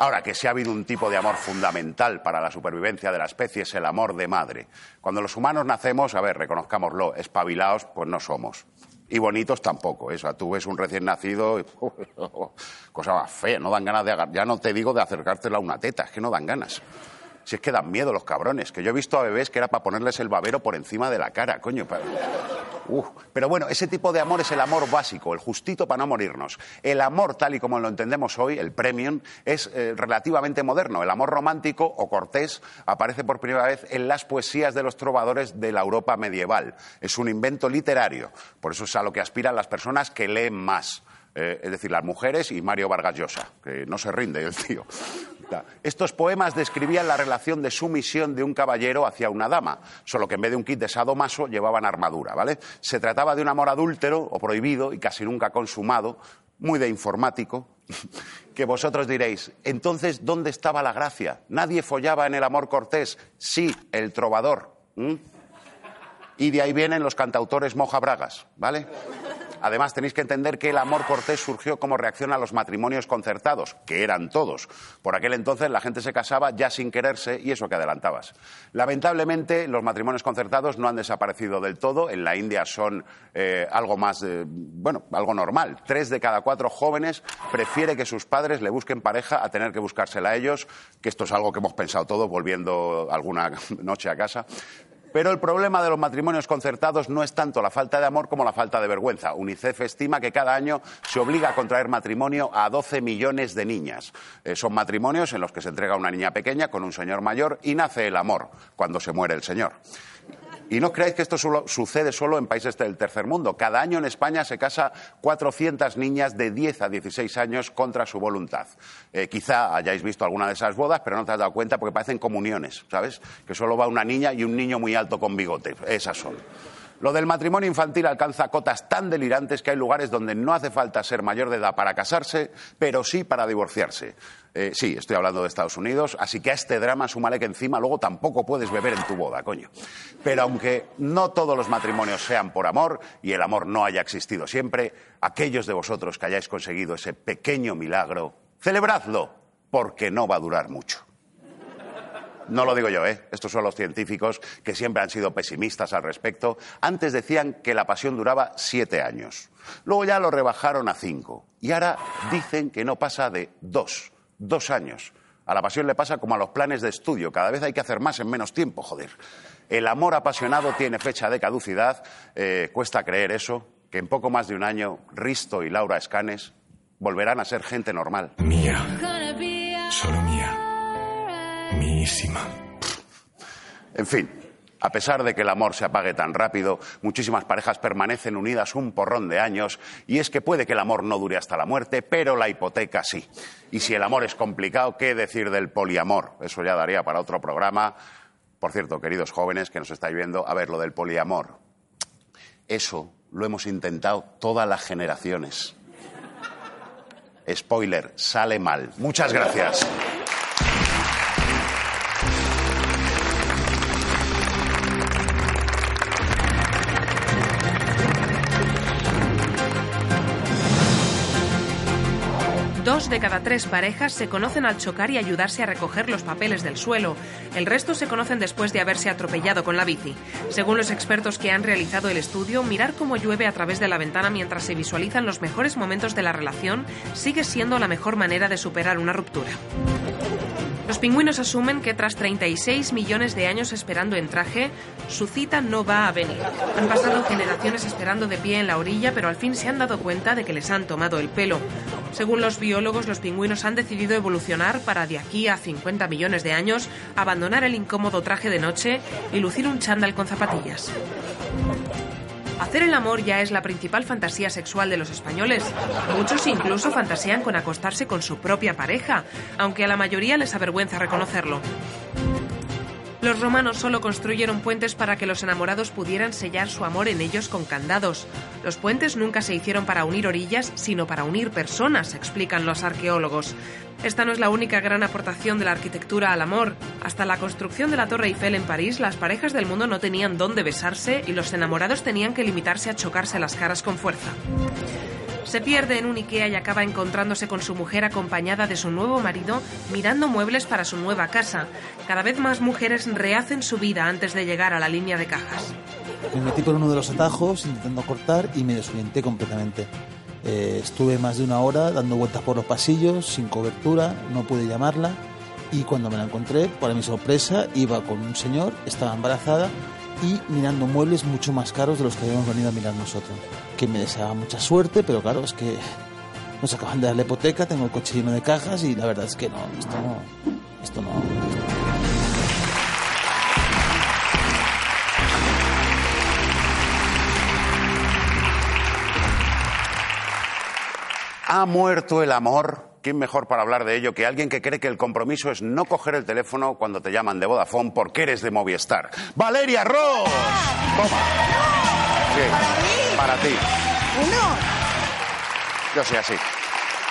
Ahora, 0.00 0.22
que 0.22 0.34
si 0.34 0.46
ha 0.46 0.50
habido 0.50 0.72
un 0.72 0.86
tipo 0.86 1.10
de 1.10 1.18
amor 1.18 1.36
fundamental 1.36 2.22
para 2.22 2.40
la 2.40 2.50
supervivencia 2.50 3.12
de 3.12 3.18
la 3.18 3.26
especie 3.26 3.64
es 3.64 3.74
el 3.74 3.84
amor 3.84 4.16
de 4.16 4.26
madre. 4.28 4.66
Cuando 4.98 5.20
los 5.20 5.36
humanos 5.36 5.66
nacemos, 5.66 6.14
a 6.14 6.22
ver, 6.22 6.38
reconozcámoslo, 6.38 7.14
espabilados, 7.16 7.84
pues 7.84 8.08
no 8.08 8.18
somos. 8.18 8.64
Y 9.10 9.18
bonitos 9.18 9.60
tampoco. 9.60 10.10
Eso, 10.10 10.32
tú 10.36 10.52
ves 10.52 10.64
un 10.64 10.78
recién 10.78 11.04
nacido 11.04 11.60
y 11.60 11.64
cosa 12.92 13.12
más 13.12 13.30
fea, 13.30 13.58
no 13.58 13.68
dan 13.70 13.84
ganas 13.84 14.06
de 14.06 14.16
Ya 14.32 14.46
no 14.46 14.56
te 14.56 14.72
digo 14.72 14.94
de 14.94 15.02
acercártela 15.02 15.58
a 15.58 15.60
una 15.60 15.78
teta, 15.78 16.04
es 16.04 16.10
que 16.12 16.20
no 16.22 16.30
dan 16.30 16.46
ganas. 16.46 16.80
Si 17.50 17.56
es 17.56 17.62
que 17.62 17.72
dan 17.72 17.90
miedo 17.90 18.12
los 18.12 18.22
cabrones, 18.22 18.70
que 18.70 18.84
yo 18.84 18.90
he 18.90 18.92
visto 18.92 19.18
a 19.18 19.24
bebés 19.24 19.50
que 19.50 19.58
era 19.58 19.66
para 19.66 19.82
ponerles 19.82 20.20
el 20.20 20.28
babero 20.28 20.60
por 20.60 20.76
encima 20.76 21.10
de 21.10 21.18
la 21.18 21.32
cara, 21.32 21.60
coño. 21.60 21.84
Pero 23.32 23.48
bueno, 23.48 23.66
ese 23.68 23.88
tipo 23.88 24.12
de 24.12 24.20
amor 24.20 24.40
es 24.40 24.52
el 24.52 24.60
amor 24.60 24.88
básico, 24.88 25.34
el 25.34 25.40
justito 25.40 25.88
para 25.88 25.98
no 25.98 26.06
morirnos. 26.06 26.60
El 26.84 27.00
amor, 27.00 27.34
tal 27.34 27.56
y 27.56 27.58
como 27.58 27.80
lo 27.80 27.88
entendemos 27.88 28.38
hoy, 28.38 28.56
el 28.56 28.70
premium, 28.70 29.18
es 29.44 29.68
eh, 29.74 29.94
relativamente 29.96 30.62
moderno. 30.62 31.02
El 31.02 31.10
amor 31.10 31.30
romántico 31.30 31.84
o 31.86 32.08
cortés 32.08 32.62
aparece 32.86 33.24
por 33.24 33.40
primera 33.40 33.66
vez 33.66 33.84
en 33.90 34.06
las 34.06 34.24
poesías 34.24 34.72
de 34.72 34.84
los 34.84 34.96
trovadores 34.96 35.58
de 35.58 35.72
la 35.72 35.80
Europa 35.80 36.16
medieval. 36.16 36.76
Es 37.00 37.18
un 37.18 37.28
invento 37.28 37.68
literario. 37.68 38.30
Por 38.60 38.70
eso 38.70 38.84
es 38.84 38.94
a 38.94 39.02
lo 39.02 39.12
que 39.12 39.20
aspiran 39.20 39.56
las 39.56 39.66
personas 39.66 40.12
que 40.12 40.28
leen 40.28 40.54
más. 40.54 41.02
Eh, 41.34 41.58
es 41.64 41.70
decir, 41.72 41.90
las 41.90 42.04
mujeres 42.04 42.52
y 42.52 42.62
Mario 42.62 42.88
Vargas 42.88 43.16
Llosa, 43.16 43.48
que 43.64 43.86
no 43.86 43.98
se 43.98 44.12
rinde 44.12 44.44
el 44.44 44.54
tío. 44.54 44.86
Estos 45.82 46.12
poemas 46.12 46.54
describían 46.54 47.08
la 47.08 47.16
relación 47.16 47.62
de 47.62 47.70
sumisión 47.70 48.34
de 48.34 48.42
un 48.42 48.54
caballero 48.54 49.06
hacia 49.06 49.30
una 49.30 49.48
dama, 49.48 49.80
solo 50.04 50.28
que 50.28 50.34
en 50.34 50.40
vez 50.40 50.50
de 50.50 50.56
un 50.56 50.64
kit 50.64 50.78
de 50.78 50.88
sadomaso 50.88 51.46
llevaban 51.46 51.84
armadura, 51.84 52.34
¿vale? 52.34 52.58
Se 52.80 53.00
trataba 53.00 53.34
de 53.34 53.42
un 53.42 53.48
amor 53.48 53.68
adúltero 53.68 54.20
o 54.20 54.38
prohibido 54.38 54.92
y 54.92 54.98
casi 54.98 55.24
nunca 55.24 55.50
consumado, 55.50 56.18
muy 56.58 56.78
de 56.78 56.88
informático, 56.88 57.68
que 58.54 58.64
vosotros 58.64 59.06
diréis, 59.06 59.52
entonces, 59.64 60.24
¿dónde 60.24 60.50
estaba 60.50 60.82
la 60.82 60.92
gracia? 60.92 61.40
Nadie 61.48 61.82
follaba 61.82 62.26
en 62.26 62.34
el 62.34 62.44
amor 62.44 62.68
cortés, 62.68 63.18
sí, 63.38 63.74
el 63.92 64.12
trovador. 64.12 64.74
Y 66.36 66.50
de 66.50 66.62
ahí 66.62 66.72
vienen 66.72 67.02
los 67.02 67.14
cantautores 67.14 67.76
mojabragas, 67.76 68.46
¿vale? 68.56 68.86
Además, 69.62 69.94
tenéis 69.94 70.14
que 70.14 70.20
entender 70.20 70.58
que 70.58 70.70
el 70.70 70.78
amor 70.78 71.04
cortés 71.06 71.40
surgió 71.40 71.78
como 71.78 71.96
reacción 71.96 72.32
a 72.32 72.38
los 72.38 72.52
matrimonios 72.52 73.06
concertados, 73.06 73.76
que 73.86 74.02
eran 74.02 74.28
todos. 74.28 74.68
Por 75.02 75.14
aquel 75.14 75.34
entonces 75.34 75.70
la 75.70 75.80
gente 75.80 76.00
se 76.00 76.12
casaba 76.12 76.50
ya 76.50 76.70
sin 76.70 76.90
quererse 76.90 77.40
y 77.42 77.50
eso 77.50 77.68
que 77.68 77.74
adelantabas. 77.74 78.34
Lamentablemente, 78.72 79.68
los 79.68 79.82
matrimonios 79.82 80.22
concertados 80.22 80.78
no 80.78 80.88
han 80.88 80.96
desaparecido 80.96 81.60
del 81.60 81.78
todo. 81.78 82.10
En 82.10 82.24
la 82.24 82.36
India 82.36 82.64
son 82.64 83.04
eh, 83.34 83.66
algo 83.70 83.96
más, 83.96 84.24
bueno, 84.46 85.04
algo 85.12 85.34
normal. 85.34 85.82
Tres 85.86 86.10
de 86.10 86.20
cada 86.20 86.40
cuatro 86.40 86.68
jóvenes 86.68 87.22
prefiere 87.52 87.96
que 87.96 88.06
sus 88.06 88.26
padres 88.26 88.62
le 88.62 88.70
busquen 88.70 89.00
pareja 89.00 89.44
a 89.44 89.48
tener 89.50 89.72
que 89.72 89.78
buscársela 89.78 90.30
a 90.30 90.36
ellos, 90.36 90.66
que 91.00 91.08
esto 91.08 91.24
es 91.24 91.32
algo 91.32 91.52
que 91.52 91.58
hemos 91.58 91.74
pensado 91.74 92.06
todos 92.06 92.28
volviendo 92.28 93.08
alguna 93.10 93.50
noche 93.82 94.08
a 94.10 94.16
casa. 94.16 94.46
Pero 95.12 95.30
el 95.30 95.38
problema 95.38 95.82
de 95.82 95.90
los 95.90 95.98
matrimonios 95.98 96.46
concertados 96.46 97.08
no 97.08 97.22
es 97.22 97.32
tanto 97.32 97.62
la 97.62 97.70
falta 97.70 98.00
de 98.00 98.06
amor 98.06 98.28
como 98.28 98.44
la 98.44 98.52
falta 98.52 98.80
de 98.80 98.88
vergüenza. 98.88 99.34
UNICEF 99.34 99.80
estima 99.80 100.20
que 100.20 100.32
cada 100.32 100.54
año 100.54 100.80
se 101.08 101.20
obliga 101.20 101.50
a 101.50 101.54
contraer 101.54 101.88
matrimonio 101.88 102.50
a 102.52 102.70
12 102.70 103.00
millones 103.00 103.54
de 103.54 103.64
niñas. 103.64 104.12
Eh, 104.44 104.54
son 104.56 104.72
matrimonios 104.72 105.32
en 105.32 105.40
los 105.40 105.52
que 105.52 105.62
se 105.62 105.68
entrega 105.68 105.96
una 105.96 106.10
niña 106.10 106.32
pequeña 106.32 106.68
con 106.68 106.84
un 106.84 106.92
señor 106.92 107.20
mayor 107.20 107.58
y 107.62 107.74
nace 107.74 108.06
el 108.06 108.16
amor 108.16 108.50
cuando 108.76 109.00
se 109.00 109.12
muere 109.12 109.34
el 109.34 109.42
señor. 109.42 109.72
Y 110.70 110.78
no 110.78 110.92
creáis 110.92 111.14
que 111.14 111.22
esto 111.22 111.36
sucede 111.36 112.12
solo 112.12 112.38
en 112.38 112.46
países 112.46 112.78
del 112.78 112.96
tercer 112.96 113.26
mundo. 113.26 113.56
Cada 113.56 113.80
año 113.80 113.98
en 113.98 114.04
España 114.04 114.44
se 114.44 114.56
casa 114.56 114.92
400 115.20 115.96
niñas 115.96 116.36
de 116.36 116.52
10 116.52 116.82
a 116.82 116.88
16 116.88 117.36
años 117.38 117.72
contra 117.72 118.06
su 118.06 118.20
voluntad. 118.20 118.68
Eh, 119.12 119.28
quizá 119.28 119.74
hayáis 119.74 120.04
visto 120.04 120.24
alguna 120.24 120.46
de 120.46 120.52
esas 120.52 120.76
bodas, 120.76 121.00
pero 121.04 121.16
no 121.16 121.24
te 121.24 121.32
has 121.32 121.38
dado 121.40 121.52
cuenta 121.52 121.76
porque 121.76 121.92
parecen 121.92 122.18
comuniones, 122.18 122.84
¿sabes? 122.88 123.20
Que 123.44 123.54
solo 123.54 123.76
va 123.76 123.88
una 123.88 124.04
niña 124.04 124.32
y 124.32 124.44
un 124.44 124.54
niño 124.54 124.78
muy 124.78 124.94
alto 124.94 125.18
con 125.18 125.36
bigote. 125.36 125.74
Esas 125.88 126.16
son. 126.16 126.36
Lo 127.00 127.14
del 127.14 127.24
matrimonio 127.24 127.66
infantil 127.66 128.06
alcanza 128.06 128.48
cotas 128.48 128.86
tan 128.86 129.08
delirantes 129.08 129.62
que 129.62 129.70
hay 129.70 129.76
lugares 129.76 130.10
donde 130.10 130.34
no 130.34 130.52
hace 130.52 130.70
falta 130.70 131.02
ser 131.02 131.22
mayor 131.22 131.48
de 131.48 131.56
edad 131.56 131.74
para 131.74 131.94
casarse, 131.94 132.50
pero 132.78 133.02
sí 133.02 133.24
para 133.24 133.46
divorciarse. 133.46 134.14
Eh, 134.52 134.72
sí, 134.74 134.96
estoy 134.98 135.16
hablando 135.16 135.40
de 135.40 135.48
Estados 135.48 135.78
Unidos, 135.78 136.14
así 136.20 136.40
que 136.40 136.50
a 136.50 136.54
este 136.54 136.78
drama 136.78 137.08
súmale 137.08 137.38
que 137.38 137.46
encima 137.46 137.80
luego 137.80 137.96
tampoco 137.98 138.44
puedes 138.44 138.70
beber 138.70 138.92
en 138.92 139.02
tu 139.04 139.16
boda, 139.16 139.42
coño. 139.42 139.70
Pero 140.22 140.42
aunque 140.42 140.88
no 140.98 141.30
todos 141.30 141.56
los 141.56 141.70
matrimonios 141.70 142.20
sean 142.20 142.52
por 142.52 142.66
amor 142.66 143.00
y 143.22 143.32
el 143.32 143.40
amor 143.40 143.66
no 143.66 143.86
haya 143.86 144.02
existido 144.02 144.46
siempre, 144.46 144.92
aquellos 145.22 145.64
de 145.64 145.72
vosotros 145.72 146.18
que 146.18 146.26
hayáis 146.26 146.48
conseguido 146.48 146.96
ese 146.96 147.14
pequeño 147.14 147.74
milagro, 147.74 148.34
celebradlo, 148.60 149.30
porque 149.70 150.10
no 150.10 150.28
va 150.28 150.36
a 150.36 150.40
durar 150.40 150.68
mucho. 150.68 151.09
No 152.50 152.64
lo 152.64 152.74
digo 152.74 152.88
yo, 152.88 153.06
¿eh? 153.06 153.28
Estos 153.32 153.52
son 153.52 153.64
los 153.64 153.74
científicos 153.74 154.40
que 154.62 154.74
siempre 154.74 155.02
han 155.02 155.10
sido 155.10 155.32
pesimistas 155.32 155.92
al 155.92 156.02
respecto. 156.02 156.58
Antes 156.80 157.12
decían 157.12 157.58
que 157.62 157.74
la 157.74 157.86
pasión 157.86 158.16
duraba 158.16 158.52
siete 158.56 159.02
años. 159.02 159.50
Luego 159.84 160.04
ya 160.04 160.18
lo 160.18 160.30
rebajaron 160.30 160.88
a 160.88 160.94
cinco. 160.94 161.46
Y 161.60 161.72
ahora 161.72 161.96
dicen 162.30 162.70
que 162.70 162.84
no 162.84 162.96
pasa 162.96 163.30
de 163.30 163.50
dos. 163.60 164.12
Dos 164.38 164.70
años. 164.70 165.12
A 165.46 165.54
la 165.54 165.62
pasión 165.62 165.86
le 165.86 165.94
pasa 165.94 166.18
como 166.18 166.34
a 166.34 166.38
los 166.38 166.50
planes 166.50 166.80
de 166.80 166.88
estudio. 166.88 167.32
Cada 167.32 167.50
vez 167.50 167.62
hay 167.62 167.72
que 167.72 167.80
hacer 167.80 168.00
más 168.00 168.20
en 168.20 168.30
menos 168.30 168.52
tiempo, 168.52 168.82
joder. 168.82 169.10
El 169.68 169.86
amor 169.86 170.14
apasionado 170.14 170.72
tiene 170.76 170.98
fecha 170.98 171.28
de 171.30 171.40
caducidad. 171.40 172.02
Eh, 172.34 172.70
cuesta 172.72 173.04
creer 173.04 173.32
eso, 173.32 173.66
que 173.90 173.98
en 173.98 174.08
poco 174.08 174.30
más 174.30 174.48
de 174.48 174.54
un 174.54 174.62
año 174.62 174.98
Risto 175.12 175.62
y 175.62 175.70
Laura 175.70 175.96
Escanes 175.96 176.52
volverán 176.98 177.40
a 177.40 177.44
ser 177.44 177.62
gente 177.62 177.92
normal. 177.92 178.32
Mía. 178.38 178.86
Solo 179.90 180.22
mía. 182.00 182.08
Mísima. 182.08 182.40
En 183.94 184.06
fin, 184.06 184.30
a 184.80 184.90
pesar 184.90 185.22
de 185.22 185.34
que 185.34 185.42
el 185.42 185.48
amor 185.48 185.74
se 185.74 185.84
apague 185.84 186.14
tan 186.14 186.32
rápido, 186.32 186.78
muchísimas 187.02 187.44
parejas 187.44 187.78
permanecen 187.78 188.36
unidas 188.36 188.74
un 188.74 188.92
porrón 188.92 189.28
de 189.28 189.40
años 189.40 189.78
y 190.06 190.18
es 190.18 190.30
que 190.30 190.40
puede 190.40 190.66
que 190.66 190.72
el 190.72 190.78
amor 190.78 191.04
no 191.04 191.18
dure 191.18 191.36
hasta 191.36 191.56
la 191.56 191.66
muerte, 191.66 192.02
pero 192.02 192.36
la 192.36 192.48
hipoteca 192.48 193.02
sí. 193.04 193.28
Y 193.70 193.80
si 193.80 193.94
el 193.94 194.02
amor 194.02 194.24
es 194.24 194.34
complicado, 194.34 194.96
¿qué 194.96 195.14
decir 195.14 195.50
del 195.50 195.70
poliamor? 195.70 196.32
Eso 196.40 196.62
ya 196.62 196.76
daría 196.76 197.02
para 197.02 197.20
otro 197.20 197.40
programa. 197.40 197.96
Por 198.58 198.72
cierto, 198.72 199.00
queridos 199.00 199.32
jóvenes 199.32 199.70
que 199.70 199.78
nos 199.78 199.90
estáis 199.90 200.14
viendo, 200.14 200.46
a 200.48 200.54
ver, 200.54 200.70
lo 200.70 200.78
del 200.78 200.92
poliamor. 200.92 201.58
Eso 202.68 203.12
lo 203.32 203.44
hemos 203.44 203.66
intentado 203.66 204.24
todas 204.38 204.68
las 204.68 204.82
generaciones. 204.82 205.76
Spoiler, 207.52 208.12
sale 208.16 208.58
mal. 208.58 208.90
Muchas 208.98 209.32
gracias. 209.32 209.86
De 223.10 223.20
cada 223.20 223.40
tres 223.40 223.66
parejas 223.66 224.12
se 224.12 224.28
conocen 224.28 224.64
al 224.64 224.78
chocar 224.78 225.10
y 225.10 225.18
ayudarse 225.18 225.62
a 225.62 225.66
recoger 225.66 226.08
los 226.08 226.22
papeles 226.22 226.62
del 226.62 226.76
suelo. 226.76 227.16
El 227.56 227.66
resto 227.66 227.94
se 227.94 228.06
conocen 228.06 228.38
después 228.38 228.72
de 228.72 228.80
haberse 228.80 229.10
atropellado 229.10 229.64
con 229.64 229.76
la 229.76 229.84
bici. 229.84 230.14
Según 230.48 230.76
los 230.76 230.92
expertos 230.92 231.36
que 231.36 231.50
han 231.50 231.64
realizado 231.64 232.08
el 232.08 232.16
estudio, 232.16 232.62
mirar 232.62 232.94
cómo 232.94 233.16
llueve 233.16 233.46
a 233.46 233.52
través 233.52 233.80
de 233.80 233.88
la 233.88 233.98
ventana 233.98 234.30
mientras 234.30 234.62
se 234.62 234.76
visualizan 234.76 235.26
los 235.26 235.42
mejores 235.42 235.76
momentos 235.76 236.14
de 236.14 236.22
la 236.22 236.32
relación 236.32 236.86
sigue 237.14 237.42
siendo 237.42 237.78
la 237.80 237.88
mejor 237.88 238.14
manera 238.14 238.48
de 238.48 238.56
superar 238.56 238.98
una 238.98 239.12
ruptura. 239.12 239.50
Los 240.90 240.98
pingüinos 240.98 241.38
asumen 241.38 241.82
que 241.82 241.94
tras 241.94 242.16
36 242.16 242.92
millones 242.92 243.36
de 243.36 243.46
años 243.46 243.72
esperando 243.72 244.16
en 244.16 244.26
traje, 244.26 244.72
su 245.08 245.28
cita 245.28 245.60
no 245.60 245.84
va 245.84 246.08
a 246.08 246.10
venir. 246.10 246.38
Han 246.76 246.88
pasado 246.88 247.22
generaciones 247.22 247.84
esperando 247.84 248.26
de 248.26 248.36
pie 248.36 248.58
en 248.58 248.66
la 248.66 248.76
orilla, 248.76 249.12
pero 249.14 249.28
al 249.28 249.36
fin 249.36 249.54
se 249.54 249.68
han 249.68 249.78
dado 249.78 250.00
cuenta 250.00 250.34
de 250.34 250.44
que 250.44 250.52
les 250.52 250.68
han 250.72 250.88
tomado 250.88 251.20
el 251.20 251.28
pelo. 251.28 251.60
Según 252.10 252.40
los 252.40 252.58
biólogos, 252.58 253.06
los 253.06 253.20
pingüinos 253.20 253.64
han 253.64 253.76
decidido 253.76 254.16
evolucionar 254.16 254.80
para 254.80 255.06
de 255.06 255.20
aquí 255.20 255.46
a 255.46 255.56
50 255.56 256.08
millones 256.08 256.42
de 256.42 256.54
años 256.54 256.88
abandonar 257.14 257.62
el 257.62 257.76
incómodo 257.76 258.22
traje 258.22 258.50
de 258.50 258.58
noche 258.58 259.00
y 259.32 259.38
lucir 259.38 259.68
un 259.68 259.78
chándal 259.78 260.16
con 260.16 260.26
zapatillas. 260.26 260.90
Hacer 262.60 262.82
el 262.82 262.92
amor 262.92 263.24
ya 263.24 263.40
es 263.40 263.50
la 263.50 263.62
principal 263.62 264.04
fantasía 264.04 264.50
sexual 264.50 264.90
de 264.90 264.98
los 264.98 265.10
españoles. 265.10 265.64
Muchos 266.16 266.46
incluso 266.46 266.90
fantasean 266.90 267.42
con 267.42 267.56
acostarse 267.56 268.06
con 268.06 268.20
su 268.20 268.36
propia 268.36 268.76
pareja, 268.76 269.24
aunque 269.58 269.84
a 269.84 269.88
la 269.88 269.96
mayoría 269.96 270.36
les 270.36 270.54
avergüenza 270.54 270.98
reconocerlo. 270.98 271.60
Los 273.22 273.38
romanos 273.38 273.76
solo 273.76 274.00
construyeron 274.00 274.60
puentes 274.60 274.94
para 274.94 275.16
que 275.16 275.26
los 275.26 275.42
enamorados 275.42 275.90
pudieran 275.90 276.32
sellar 276.32 276.70
su 276.70 276.86
amor 276.86 277.06
en 277.06 277.20
ellos 277.20 277.50
con 277.50 277.66
candados. 277.66 278.26
Los 278.64 278.78
puentes 278.78 279.16
nunca 279.16 279.42
se 279.42 279.54
hicieron 279.54 279.84
para 279.84 280.06
unir 280.06 280.26
orillas, 280.26 280.72
sino 280.74 281.06
para 281.06 281.24
unir 281.24 281.50
personas, 281.50 282.14
explican 282.14 282.64
los 282.64 282.82
arqueólogos. 282.82 283.54
Esta 284.02 284.24
no 284.24 284.32
es 284.32 284.38
la 284.38 284.48
única 284.48 284.80
gran 284.80 285.02
aportación 285.02 285.58
de 285.58 285.66
la 285.66 285.72
arquitectura 285.72 286.32
al 286.32 286.40
amor. 286.40 286.74
Hasta 287.04 287.26
la 287.26 287.36
construcción 287.36 287.90
de 287.90 287.98
la 287.98 288.08
Torre 288.08 288.28
Eiffel 288.28 288.54
en 288.54 288.62
París, 288.62 289.00
las 289.00 289.16
parejas 289.16 289.52
del 289.52 289.66
mundo 289.66 289.86
no 289.86 290.00
tenían 290.00 290.38
dónde 290.38 290.62
besarse 290.62 291.22
y 291.26 291.32
los 291.32 291.52
enamorados 291.52 292.02
tenían 292.02 292.32
que 292.32 292.44
limitarse 292.44 292.88
a 292.88 292.96
chocarse 292.96 293.38
las 293.38 293.54
caras 293.54 293.82
con 293.82 293.98
fuerza. 293.98 294.30
Se 295.50 295.60
pierde 295.60 295.98
en 295.98 296.06
un 296.06 296.14
Ikea 296.14 296.46
y 296.46 296.54
acaba 296.54 296.84
encontrándose 296.84 297.48
con 297.48 297.60
su 297.60 297.74
mujer 297.74 298.04
acompañada 298.04 298.68
de 298.68 298.76
su 298.76 298.92
nuevo 298.92 299.18
marido 299.18 299.60
mirando 299.92 300.28
muebles 300.28 300.64
para 300.64 300.84
su 300.84 300.96
nueva 300.96 301.26
casa. 301.26 301.66
Cada 302.06 302.22
vez 302.22 302.38
más 302.38 302.60
mujeres 302.60 303.12
rehacen 303.12 303.64
su 303.64 303.76
vida 303.76 304.06
antes 304.06 304.32
de 304.32 304.46
llegar 304.46 304.74
a 304.74 304.78
la 304.78 304.88
línea 304.88 305.18
de 305.18 305.26
cajas. 305.26 305.74
Me 306.36 306.40
metí 306.40 306.62
por 306.62 306.76
uno 306.76 306.88
de 306.88 306.94
los 306.94 307.10
atajos 307.10 307.66
intentando 307.66 308.02
cortar 308.02 308.48
y 308.54 308.62
me 308.62 308.76
desorienté 308.76 309.22
completamente. 309.22 309.88
Eh, 310.44 310.78
estuve 310.84 311.18
más 311.18 311.38
de 311.38 311.42
una 311.42 311.58
hora 311.58 311.90
dando 311.90 312.14
vueltas 312.14 312.42
por 312.42 312.54
los 312.54 312.64
pasillos 312.64 313.26
sin 313.26 313.48
cobertura, 313.48 314.14
no 314.32 314.44
pude 314.44 314.68
llamarla 314.68 315.10
y 315.72 315.82
cuando 315.82 316.10
me 316.10 316.16
la 316.16 316.24
encontré, 316.26 316.68
para 316.68 316.94
mi 316.94 317.02
sorpresa, 317.02 317.66
iba 317.74 318.04
con 318.04 318.20
un 318.20 318.36
señor, 318.36 318.72
estaba 318.86 319.16
embarazada 319.16 319.68
y 320.22 320.40
mirando 320.48 320.86
muebles 320.86 321.24
mucho 321.24 321.52
más 321.52 321.72
caros 321.72 321.98
de 321.98 322.04
los 322.04 322.16
que 322.16 322.24
habíamos 322.26 322.46
venido 322.46 322.68
a 322.68 322.72
mirar 322.72 322.94
nosotros. 322.94 323.36
Que 323.76 323.86
me 323.86 324.00
deseaba 324.00 324.34
mucha 324.34 324.60
suerte, 324.60 325.02
pero 325.02 325.22
claro, 325.22 325.40
es 325.40 325.52
que 325.52 325.76
nos 326.60 326.74
acaban 326.74 327.00
de 327.00 327.06
dar 327.06 327.16
la 327.16 327.22
hipoteca, 327.22 327.66
tengo 327.66 327.84
el 327.84 327.90
coche 327.90 328.14
lleno 328.14 328.32
de 328.32 328.42
cajas 328.42 328.82
y 328.84 328.94
la 328.94 329.06
verdad 329.06 329.24
es 329.24 329.36
que 329.36 329.48
no, 329.48 329.56
esto 329.78 329.96
no, 330.00 330.18
esto 330.82 331.02
no. 331.02 331.10
¿Ha 341.52 341.66
muerto 341.66 342.22
el 342.22 342.30
amor? 342.30 342.89
¿Quién 343.02 343.18
mejor 343.18 343.46
para 343.46 343.62
hablar 343.62 343.84
de 343.84 343.96
ello 343.96 344.12
que 344.12 344.26
alguien 344.26 344.50
que 344.50 344.60
cree 344.60 344.78
que 344.78 344.88
el 344.88 344.98
compromiso 344.98 345.50
es 345.50 345.62
no 345.62 345.86
coger 345.86 346.14
el 346.14 346.26
teléfono 346.26 346.74
cuando 346.74 347.00
te 347.00 347.10
llaman 347.10 347.40
de 347.40 347.46
Vodafone 347.46 347.92
porque 347.94 348.24
eres 348.24 348.42
de 348.42 348.50
Movistar? 348.50 349.10
¡Valeria 349.34 349.84
Ross! 349.84 350.28
Toma. 350.96 351.18
Sí, 352.34 353.16
para 353.16 353.36
ti. 353.36 353.56
Uno. 354.22 354.56
Yo 355.96 356.04
soy 356.04 356.18
así. 356.18 356.34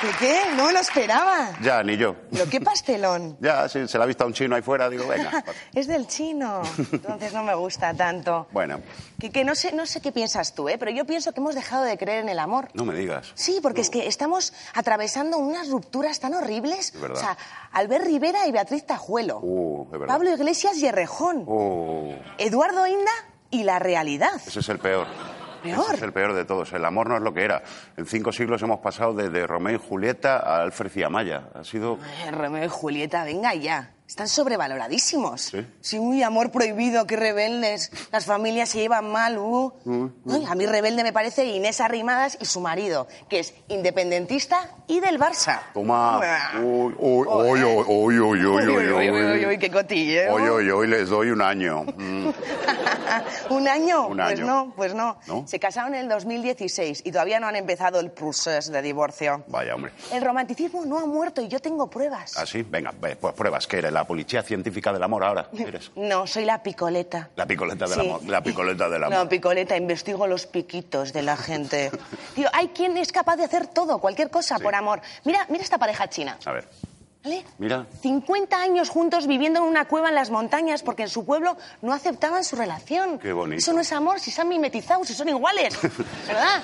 ¿De 0.01 0.09
qué? 0.17 0.39
No 0.55 0.65
me 0.67 0.71
lo 0.73 0.79
esperaba. 0.79 1.51
Ya, 1.61 1.83
ni 1.83 1.97
yo. 1.97 2.15
Pero 2.31 2.49
qué 2.49 2.61
pastelón. 2.61 3.37
Ya, 3.41 3.67
sí, 3.67 3.85
se 3.87 3.97
la 3.97 4.05
ha 4.05 4.07
visto 4.07 4.23
a 4.23 4.27
un 4.27 4.33
chino 4.33 4.55
ahí 4.55 4.61
fuera, 4.61 4.89
digo, 4.89 5.05
venga. 5.07 5.43
Es 5.73 5.87
del 5.87 6.07
chino. 6.07 6.61
Entonces 6.91 7.33
no 7.33 7.43
me 7.43 7.53
gusta 7.55 7.93
tanto. 7.93 8.47
Bueno, 8.53 8.79
Que, 9.19 9.29
que 9.29 9.43
no, 9.43 9.55
sé, 9.55 9.73
no 9.73 9.85
sé 9.85 9.99
qué 10.01 10.11
piensas 10.13 10.53
tú, 10.55 10.69
¿eh? 10.69 10.77
pero 10.77 10.91
yo 10.91 11.05
pienso 11.05 11.33
que 11.33 11.41
hemos 11.41 11.53
dejado 11.55 11.83
de 11.83 11.97
creer 11.97 12.19
en 12.23 12.29
el 12.29 12.39
amor. 12.39 12.69
no 12.73 12.85
me 12.85 12.93
digas. 12.95 13.31
Sí, 13.35 13.59
porque 13.61 13.81
es 13.81 13.89
que 13.89 14.07
estamos 14.07 14.53
atravesando 14.73 15.37
unas 15.37 15.69
rupturas 15.69 16.19
tan 16.21 16.33
horribles. 16.33 16.93
Es 16.95 17.01
verdad. 17.01 17.17
O 17.17 17.19
sea, 17.19 17.37
Albert 17.73 18.05
Rivera 18.05 18.47
y 18.47 18.51
Beatriz 18.53 18.85
Tajuelo. 18.85 19.39
Uh, 19.41 19.83
es 19.85 19.91
verdad. 19.91 20.07
Pablo 20.07 20.31
Iglesias 20.33 20.77
y 20.77 20.85
Errejón. 20.87 21.43
Uh, 21.45 22.13
Eduardo 22.37 22.87
Inda 22.87 23.11
y 23.51 23.63
la 23.63 23.79
realidad. 23.79 24.31
ese 24.47 24.59
es 24.61 24.69
el 24.69 24.79
peor. 24.79 25.07
Peor. 25.59 25.85
Ese 25.85 25.95
es 25.95 26.01
el 26.01 26.13
peor 26.13 26.33
de 26.33 26.45
todos. 26.45 26.71
El 26.73 26.85
amor 26.85 27.09
no 27.09 27.17
es 27.17 27.21
lo 27.21 27.33
que 27.33 27.43
era. 27.43 27.61
En 27.97 28.05
cinco 28.05 28.31
siglos 28.31 28.61
hemos 28.61 28.79
pasado 28.79 29.13
desde 29.13 29.45
Romeo 29.45 29.75
y 29.75 29.79
Julieta 29.79 30.37
a 30.37 30.61
Alfred 30.61 30.91
y 30.95 31.03
Amaya. 31.03 31.49
Ha 31.53 31.63
sido... 31.63 31.97
Ay, 32.23 32.31
Romeo 32.31 32.65
y 32.65 32.69
Julieta, 32.69 33.23
venga 33.23 33.53
ya. 33.55 33.91
Están 34.09 34.27
sobrevaloradísimos. 34.27 35.39
¿Sí? 35.43 35.67
Sí, 35.81 35.99
muy 35.99 36.23
amor 36.23 36.51
prohibido, 36.51 37.05
qué 37.05 37.15
rebeldes. 37.15 37.91
Las 38.11 38.25
familias 38.25 38.69
se 38.69 38.79
llevan 38.79 39.11
mal, 39.11 39.37
uh. 39.37 39.71
Ay, 40.27 40.45
a 40.49 40.55
mí 40.55 40.65
rebelde 40.65 41.03
me 41.03 41.13
parece 41.13 41.45
Inés 41.45 41.79
Arrimadas 41.79 42.35
y 42.41 42.45
su 42.45 42.59
marido, 42.59 43.07
que 43.29 43.37
es 43.37 43.53
independentista 43.67 44.71
y 44.87 44.99
del 44.99 45.19
Barça. 45.19 45.59
Toma. 45.75 46.19
Uy, 46.59 46.95
uy, 46.97 47.25
uy, 47.29 47.63
uy, 47.63 47.63
uy, 47.63 48.19
uy, 48.19 48.19
uy, 48.19 48.45
uy, 48.45 48.67
uy, 48.67 49.09
uy, 49.11 49.11
uy. 49.11 49.45
uy, 49.45 49.59
qué 49.59 49.69
cotilleo. 49.69 50.33
Hoy, 50.33 50.41
hoy, 50.41 50.69
hoy 50.71 50.87
les 50.87 51.07
doy 51.09 51.29
un 51.29 51.41
año. 51.43 51.85
Mm. 51.99 52.29
¿Un 53.49 53.67
año? 53.67 54.07
Un 54.07 54.17
Pues 54.17 54.39
año. 54.39 54.45
no, 54.45 54.73
pues 54.75 54.93
no. 54.93 55.17
¿No? 55.27 55.47
Se 55.47 55.59
casaron 55.59 55.95
en 55.95 56.01
el 56.01 56.09
2016 56.09 57.01
y 57.03 57.11
todavía 57.11 57.39
no 57.39 57.47
han 57.47 57.55
empezado 57.55 57.99
el 57.99 58.11
proceso 58.11 58.71
de 58.71 58.81
divorcio. 58.81 59.43
Vaya, 59.47 59.73
hombre. 59.75 59.91
El 60.11 60.23
romanticismo 60.23 60.85
no 60.85 60.99
ha 60.99 61.05
muerto 61.05 61.41
y 61.41 61.47
yo 61.47 61.59
tengo 61.59 61.89
pruebas. 61.89 62.37
Así, 62.37 62.61
venga, 62.61 62.93
ve, 62.99 63.15
pues 63.15 63.33
pruebas 63.33 63.65
que 63.67 63.77
eres 63.79 63.91
la 63.99 64.05
policía 64.07 64.41
científica 64.43 64.93
del 64.93 65.03
amor 65.03 65.23
ahora. 65.23 65.49
Eres 65.57 65.91
No, 65.95 66.25
soy 66.25 66.45
la 66.45 66.63
picoleta. 66.63 67.29
la 67.35 67.45
picoleta 67.45 67.85
del 67.85 67.99
Sí. 67.99 68.07
amor. 68.07 68.23
La 68.27 68.41
picoleta 68.41 68.89
del 68.89 69.03
amor. 69.03 69.17
No, 69.19 69.29
picoleta, 69.29 69.75
investigo 69.75 70.25
los 70.27 70.45
piquitos 70.47 71.11
de 71.13 71.21
la 71.21 71.35
gente. 71.35 71.91
Tío, 72.35 72.47
hay 72.53 72.69
quien 72.69 72.97
es 72.97 73.11
capaz 73.11 73.35
de 73.35 73.43
hacer 73.43 73.67
todo, 73.67 73.99
cualquier 73.99 74.29
cosa 74.29 74.57
Sí. 74.57 74.63
por 74.63 74.73
amor. 74.75 75.01
Mira, 75.25 75.45
mira 75.49 75.63
esta 75.63 75.77
pareja 75.77 76.07
china. 76.09 76.37
A 76.45 76.51
ver. 76.51 76.67
¿Vale? 77.21 77.43
Mira. 77.57 77.85
50 78.01 78.55
años 78.61 78.87
juntos 78.89 79.27
viviendo 79.27 79.59
en 79.59 79.65
una 79.65 79.83
cueva 79.85 80.07
en 80.07 80.15
las 80.15 80.29
montañas 80.29 80.81
porque 80.83 81.03
en 81.03 81.09
su 81.09 81.25
pueblo 81.25 81.57
no 81.81 81.91
aceptaban 81.93 82.45
su 82.45 82.55
relación. 82.55 83.19
Qué 83.19 83.33
bonito. 83.33 83.57
Eso 83.59 83.73
no 83.73 83.81
es 83.81 83.91
amor, 83.91 84.21
si 84.21 84.31
se 84.31 84.39
han 84.39 84.47
mimetizado, 84.47 85.03
si 85.03 85.13
son 85.13 85.27
iguales. 85.27 85.77
¿Verdad? 86.27 86.61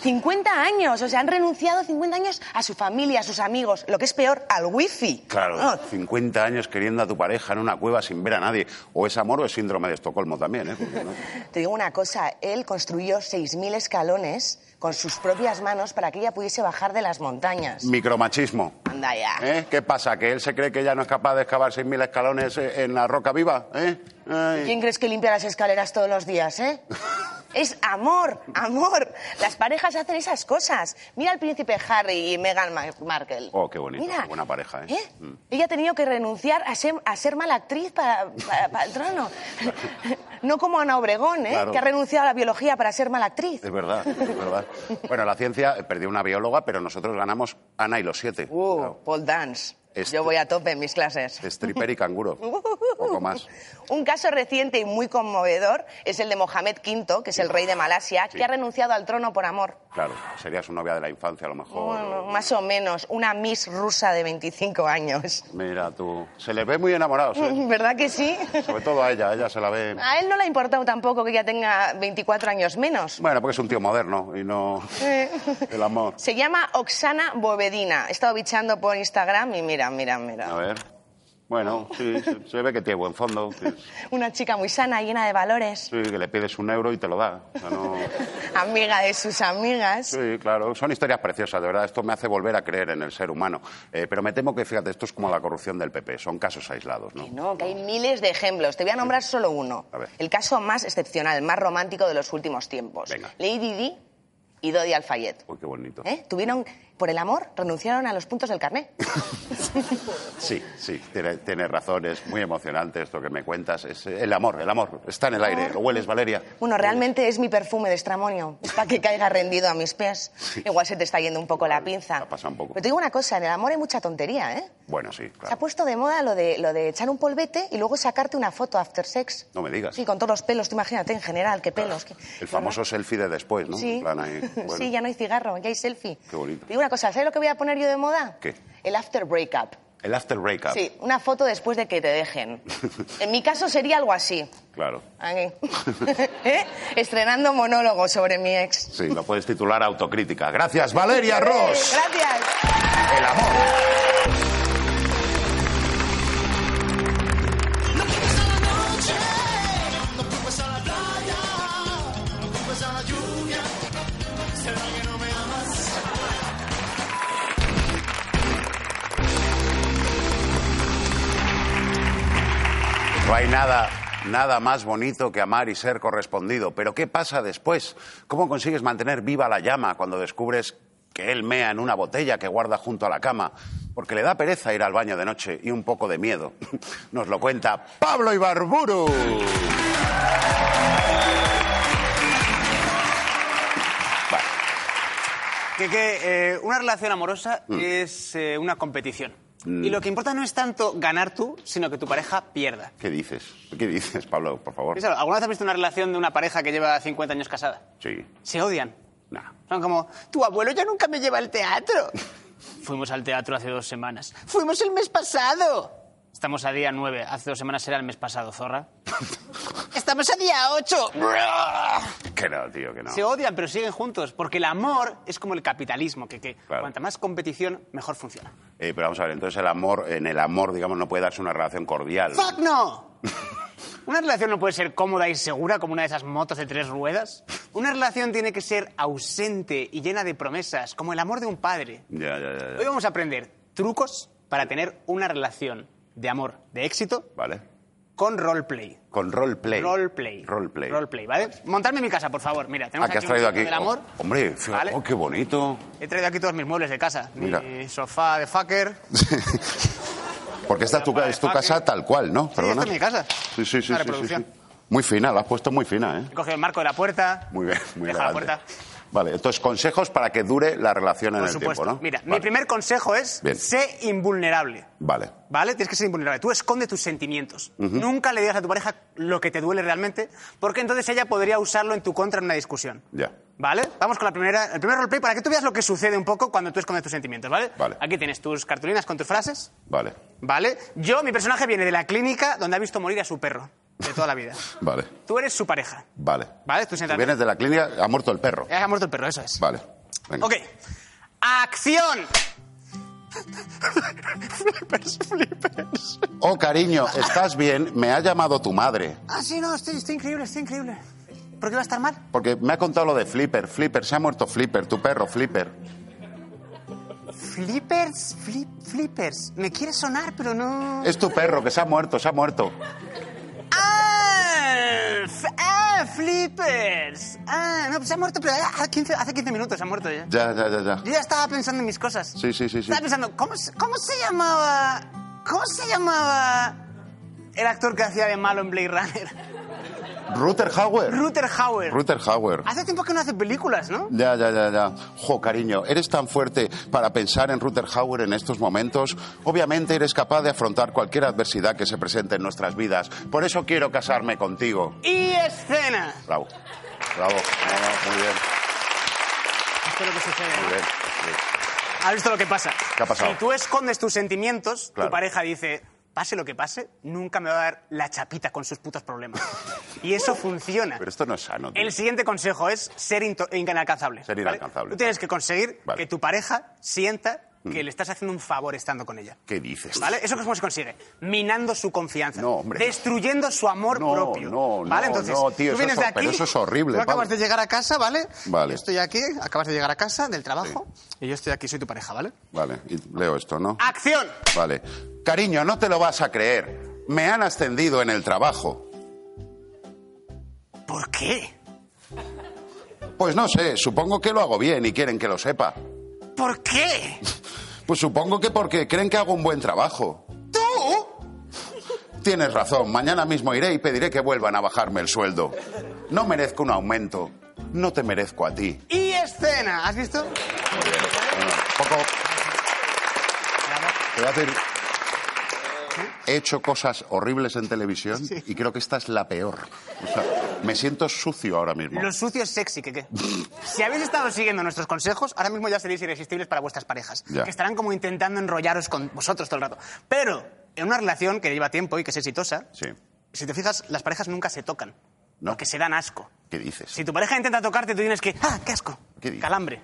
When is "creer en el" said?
92.62-93.12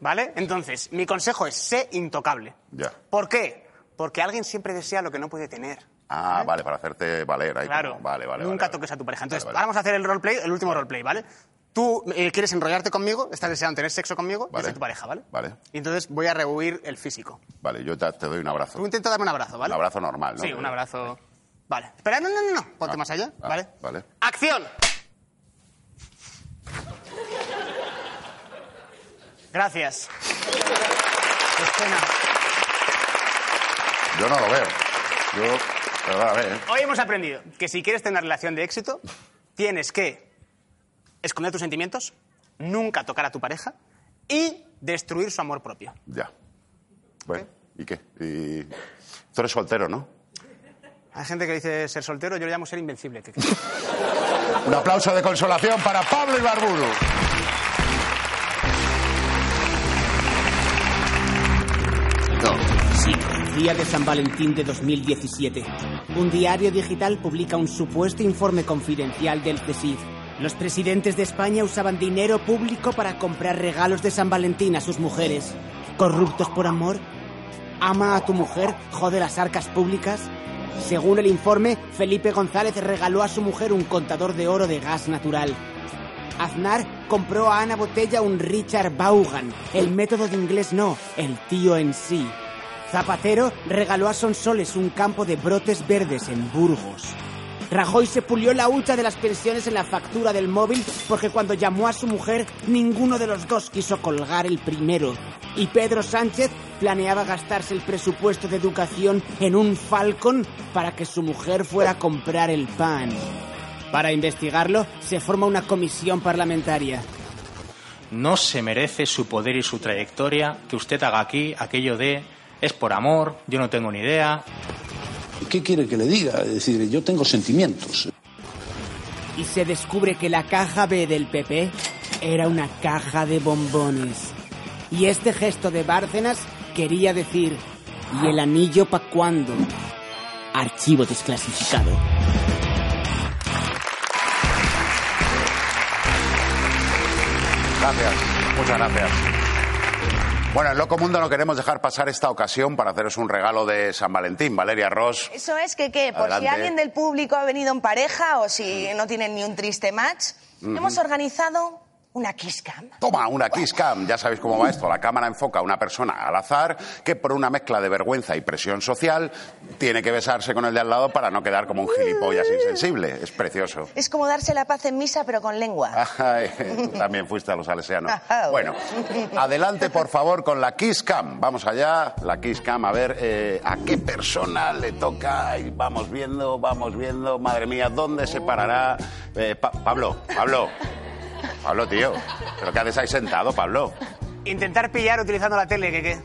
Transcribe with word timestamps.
¿Vale? 0.00 0.32
Entonces, 0.36 0.90
mi 0.92 1.04
consejo 1.06 1.46
es: 1.46 1.54
sé 1.54 1.88
intocable. 1.92 2.54
Ya. 2.70 2.92
¿Por 3.10 3.28
qué? 3.28 3.61
Porque 4.02 4.20
alguien 4.20 4.42
siempre 4.42 4.74
desea 4.74 5.00
lo 5.00 5.12
que 5.12 5.20
no 5.20 5.28
puede 5.28 5.46
tener. 5.46 5.78
Ah, 6.08 6.42
vale, 6.44 6.64
para 6.64 6.74
hacerte 6.74 7.22
valer 7.22 7.56
ahí. 7.56 7.68
Claro. 7.68 7.92
como- 7.92 8.02
Vale, 8.02 8.26
vale. 8.26 8.42
Nunca 8.42 8.64
vale, 8.64 8.72
toques 8.72 8.90
vale. 8.90 8.94
a 8.94 8.98
tu 8.98 9.04
pareja. 9.04 9.22
Entonces, 9.26 9.44
Vale, 9.44 9.54
vale. 9.54 9.62
vamos 9.62 9.76
a 9.76 9.78
hacer 9.80 9.94
el 9.94 10.02
roleplay, 10.02 10.38
el 10.42 10.50
último 10.50 10.74
roleplay, 10.74 11.04
¿vale? 11.04 11.24
Tú 11.72 12.02
eh, 12.16 12.32
quieres 12.32 12.52
enrollarte 12.52 12.90
conmigo, 12.90 13.28
estás 13.32 13.48
deseando 13.48 13.76
tener 13.76 13.92
sexo 13.92 14.16
conmigo, 14.16 14.48
Vale. 14.50 14.64
soy 14.64 14.74
tu 14.74 14.80
pareja, 14.80 15.06
¿vale? 15.06 15.22
Vale. 15.30 15.54
Y 15.72 15.78
entonces 15.78 16.08
voy 16.08 16.26
a 16.26 16.34
rehuir 16.34 16.80
el 16.84 16.96
físico. 16.98 17.40
Vale, 17.60 17.84
yo 17.84 17.96
te, 17.96 18.12
te 18.14 18.26
doy 18.26 18.40
un 18.40 18.48
abrazo. 18.48 18.76
Tú 18.80 18.84
intenta 18.84 19.08
darme 19.08 19.22
un 19.22 19.28
abrazo, 19.28 19.56
¿vale? 19.56 19.72
Un 19.72 19.76
abrazo 19.76 20.00
normal, 20.00 20.34
¿no? 20.34 20.42
Sí, 20.42 20.52
un 20.52 20.66
abrazo. 20.66 21.16
Vale. 21.68 21.92
Espera, 21.96 22.18
no, 22.18 22.28
no, 22.28 22.42
no, 22.42 22.54
no. 22.60 22.66
Ponte 22.76 22.94
Ah, 22.94 22.98
más 22.98 23.10
allá, 23.10 23.30
ah, 23.40 23.48
¿vale? 23.48 23.68
Vale. 23.80 24.04
¡Acción! 24.20 24.64
Gracias. 29.52 30.08
Escena. 31.62 32.31
Yo 34.20 34.28
no 34.28 34.38
lo 34.38 34.50
veo. 34.50 34.64
Yo, 35.36 35.44
¿eh? 35.44 36.60
Hoy 36.70 36.80
hemos 36.80 36.98
aprendido 36.98 37.40
que 37.58 37.68
si 37.68 37.82
quieres 37.82 38.02
tener 38.02 38.14
una 38.14 38.20
relación 38.20 38.54
de 38.54 38.64
éxito, 38.64 39.00
tienes 39.54 39.92
que 39.92 40.30
esconder 41.22 41.52
tus 41.52 41.60
sentimientos, 41.60 42.12
nunca 42.58 43.04
tocar 43.04 43.24
a 43.24 43.30
tu 43.30 43.40
pareja 43.40 43.74
y 44.28 44.64
destruir 44.80 45.30
su 45.30 45.40
amor 45.40 45.62
propio. 45.62 45.94
Ya. 46.06 46.30
Bueno, 47.26 47.46
¿y 47.78 47.84
qué? 47.84 48.00
Y... 48.20 48.64
Tú 49.34 49.40
eres 49.40 49.52
soltero, 49.52 49.88
¿no? 49.88 50.06
Hay 51.14 51.24
gente 51.24 51.46
que 51.46 51.54
dice 51.54 51.88
ser 51.88 52.02
soltero, 52.02 52.36
yo 52.36 52.46
lo 52.46 52.52
llamo 52.52 52.66
ser 52.66 52.78
invencible. 52.78 53.22
Un 54.66 54.74
aplauso 54.74 55.14
de 55.14 55.22
consolación 55.22 55.80
para 55.80 56.02
Pablo 56.02 56.38
Ibarburu. 56.38 56.86
Día 63.56 63.74
de 63.74 63.84
San 63.84 64.04
Valentín 64.06 64.54
de 64.54 64.64
2017. 64.64 65.62
Un 66.16 66.30
diario 66.30 66.70
digital 66.70 67.18
publica 67.18 67.58
un 67.58 67.68
supuesto 67.68 68.22
informe 68.22 68.64
confidencial 68.64 69.42
del 69.42 69.60
CSIC. 69.60 69.98
Los 70.40 70.54
presidentes 70.54 71.16
de 71.16 71.24
España 71.24 71.62
usaban 71.62 71.98
dinero 71.98 72.38
público 72.38 72.92
para 72.92 73.18
comprar 73.18 73.58
regalos 73.58 74.02
de 74.02 74.10
San 74.10 74.30
Valentín 74.30 74.74
a 74.74 74.80
sus 74.80 74.98
mujeres. 74.98 75.54
¿Corruptos 75.98 76.48
por 76.48 76.66
amor? 76.66 76.98
¿Ama 77.80 78.16
a 78.16 78.24
tu 78.24 78.32
mujer? 78.32 78.74
¿Jode 78.90 79.20
las 79.20 79.38
arcas 79.38 79.68
públicas? 79.68 80.30
Según 80.80 81.18
el 81.18 81.26
informe, 81.26 81.76
Felipe 81.92 82.32
González 82.32 82.74
regaló 82.76 83.22
a 83.22 83.28
su 83.28 83.42
mujer 83.42 83.74
un 83.74 83.84
contador 83.84 84.34
de 84.34 84.48
oro 84.48 84.66
de 84.66 84.80
gas 84.80 85.08
natural. 85.08 85.54
Aznar 86.38 87.06
compró 87.06 87.52
a 87.52 87.60
Ana 87.60 87.76
Botella 87.76 88.22
un 88.22 88.38
Richard 88.38 88.96
Vaughan. 88.96 89.52
El 89.74 89.90
método 89.90 90.26
de 90.26 90.36
inglés 90.36 90.72
no, 90.72 90.96
el 91.18 91.38
tío 91.50 91.76
en 91.76 91.92
sí. 91.92 92.26
Zapatero 92.92 93.50
regaló 93.66 94.06
a 94.06 94.12
Sonsoles 94.12 94.76
un 94.76 94.90
campo 94.90 95.24
de 95.24 95.36
brotes 95.36 95.88
verdes 95.88 96.28
en 96.28 96.52
Burgos. 96.52 97.04
Rajoy 97.70 98.04
se 98.04 98.20
pulió 98.20 98.52
la 98.52 98.68
hucha 98.68 98.96
de 98.96 99.02
las 99.02 99.16
pensiones 99.16 99.66
en 99.66 99.72
la 99.72 99.84
factura 99.84 100.34
del 100.34 100.46
móvil 100.46 100.84
porque 101.08 101.30
cuando 101.30 101.54
llamó 101.54 101.88
a 101.88 101.94
su 101.94 102.06
mujer 102.06 102.44
ninguno 102.66 103.18
de 103.18 103.26
los 103.26 103.48
dos 103.48 103.70
quiso 103.70 104.02
colgar 104.02 104.44
el 104.44 104.58
primero. 104.58 105.14
Y 105.56 105.68
Pedro 105.68 106.02
Sánchez 106.02 106.50
planeaba 106.80 107.24
gastarse 107.24 107.72
el 107.72 107.80
presupuesto 107.80 108.46
de 108.46 108.58
educación 108.58 109.22
en 109.40 109.56
un 109.56 109.74
Falcon 109.74 110.46
para 110.74 110.94
que 110.94 111.06
su 111.06 111.22
mujer 111.22 111.64
fuera 111.64 111.92
a 111.92 111.98
comprar 111.98 112.50
el 112.50 112.68
pan. 112.68 113.08
Para 113.90 114.12
investigarlo 114.12 114.86
se 115.00 115.18
forma 115.18 115.46
una 115.46 115.62
comisión 115.62 116.20
parlamentaria. 116.20 117.02
No 118.10 118.36
se 118.36 118.60
merece 118.60 119.06
su 119.06 119.24
poder 119.24 119.56
y 119.56 119.62
su 119.62 119.78
trayectoria 119.78 120.58
que 120.68 120.76
usted 120.76 121.02
haga 121.02 121.20
aquí 121.20 121.54
aquello 121.58 121.96
de 121.96 122.22
es 122.62 122.72
por 122.72 122.92
amor, 122.92 123.36
yo 123.48 123.58
no 123.58 123.68
tengo 123.68 123.90
ni 123.90 123.98
idea. 123.98 124.42
¿Qué 125.50 125.62
quiere 125.62 125.86
que 125.86 125.96
le 125.96 126.06
diga? 126.06 126.40
Es 126.42 126.54
decir, 126.54 126.88
yo 126.88 127.02
tengo 127.02 127.24
sentimientos. 127.24 128.08
Y 129.36 129.44
se 129.44 129.64
descubre 129.64 130.14
que 130.14 130.30
la 130.30 130.44
caja 130.44 130.86
B 130.86 131.08
del 131.08 131.26
PP 131.26 131.70
era 132.22 132.46
una 132.46 132.68
caja 132.80 133.26
de 133.26 133.40
bombones. 133.40 134.30
Y 134.92 135.06
este 135.06 135.32
gesto 135.32 135.72
de 135.72 135.82
Bárcenas 135.82 136.38
quería 136.76 137.12
decir, 137.12 137.56
¿y 138.22 138.26
el 138.28 138.38
anillo 138.38 138.86
pa' 138.86 139.00
cuándo? 139.10 139.52
Archivo 140.54 141.04
desclasificado. 141.04 141.90
Gracias, 147.80 148.14
muchas 148.56 148.78
gracias. 148.78 149.31
Bueno, 150.54 150.70
en 150.70 150.76
Loco 150.76 150.98
Mundo 150.98 151.18
no 151.18 151.30
queremos 151.30 151.56
dejar 151.56 151.80
pasar 151.80 152.10
esta 152.10 152.28
ocasión 152.28 152.76
para 152.76 152.90
haceros 152.90 153.16
un 153.16 153.28
regalo 153.30 153.64
de 153.64 153.94
San 153.94 154.12
Valentín. 154.12 154.54
Valeria 154.54 154.90
Ross. 154.90 155.30
Eso 155.32 155.56
es 155.56 155.74
que, 155.74 155.90
¿qué? 155.90 156.12
Por 156.12 156.22
Adelante. 156.30 156.46
si 156.46 156.54
alguien 156.54 156.76
del 156.76 156.90
público 156.90 157.36
ha 157.36 157.44
venido 157.44 157.72
en 157.72 157.80
pareja 157.80 158.38
o 158.38 158.50
si 158.50 158.86
no 158.94 159.06
tienen 159.06 159.34
ni 159.34 159.44
un 159.44 159.56
triste 159.56 159.92
match, 159.92 160.32
hemos 160.60 160.98
organizado 160.98 161.80
una 162.14 162.32
kiss 162.34 162.60
cam. 162.62 162.90
Toma, 163.00 163.26
una 163.28 163.48
kiss 163.48 163.72
cam. 163.72 164.06
Ya 164.06 164.18
sabéis 164.18 164.38
cómo 164.40 164.58
va 164.58 164.68
esto. 164.68 164.88
La 164.88 164.98
cámara 165.00 165.26
enfoca 165.26 165.60
a 165.60 165.62
una 165.62 165.78
persona 165.78 166.12
al 166.26 166.36
azar 166.36 166.76
que 167.04 167.16
por 167.16 167.32
una 167.32 167.48
mezcla 167.50 167.80
de 167.80 167.88
vergüenza 167.88 168.36
y 168.36 168.40
presión 168.42 168.82
social 168.82 169.30
tiene 169.78 170.02
que 170.02 170.10
besarse 170.12 170.52
con 170.54 170.64
el 170.66 170.74
de 170.74 170.80
al 170.80 170.90
lado 170.90 171.08
para 171.10 171.30
no 171.30 171.42
quedar 171.42 171.66
como 171.66 171.82
un 171.82 171.88
gilipollas 171.88 172.46
insensible. 172.50 173.18
Es 173.22 173.30
precioso. 173.30 173.88
Es 173.94 174.10
como 174.10 174.26
darse 174.26 174.52
la 174.54 174.64
paz 174.66 174.84
en 174.84 174.98
misa, 174.98 175.24
pero 175.24 175.40
con 175.40 175.58
lengua. 175.58 176.06
Ay, 176.18 176.50
tú 176.58 176.88
también 176.98 177.26
fuiste 177.26 177.50
a 177.52 177.56
los 177.56 177.66
salesianos. 177.66 178.12
Bueno, 178.50 178.74
adelante 179.36 179.88
por 179.90 180.08
favor 180.08 180.44
con 180.44 180.60
la 180.60 180.74
Kiss 180.76 181.02
Cam. 181.02 181.40
Vamos 181.40 181.66
allá, 181.66 182.14
la 182.22 182.40
Kiss 182.40 182.60
Cam, 182.60 182.84
a 182.84 182.92
ver 182.92 183.16
eh, 183.20 183.60
a 183.64 183.76
qué 183.78 183.96
persona 183.98 184.72
le 184.72 184.92
toca. 184.92 185.56
Y 185.58 185.70
vamos 185.70 186.10
viendo, 186.10 186.58
vamos 186.58 186.96
viendo. 186.96 187.38
Madre 187.38 187.66
mía, 187.66 187.88
¿dónde 187.88 188.26
se 188.26 188.40
parará? 188.40 188.96
Eh, 189.34 189.54
Pa- 189.54 189.70
Pablo, 189.70 190.16
Pablo. 190.34 190.68
Pablo, 191.62 191.86
tío. 191.88 192.12
¿Pero 192.60 192.72
qué 192.72 192.78
haces 192.80 192.98
ahí 192.98 193.06
sentado, 193.08 193.52
Pablo? 193.52 193.92
Intentar 194.44 194.90
pillar 194.90 195.20
utilizando 195.20 195.56
la 195.56 195.66
tele, 195.66 195.90
que 195.90 196.02
qué. 196.02 196.20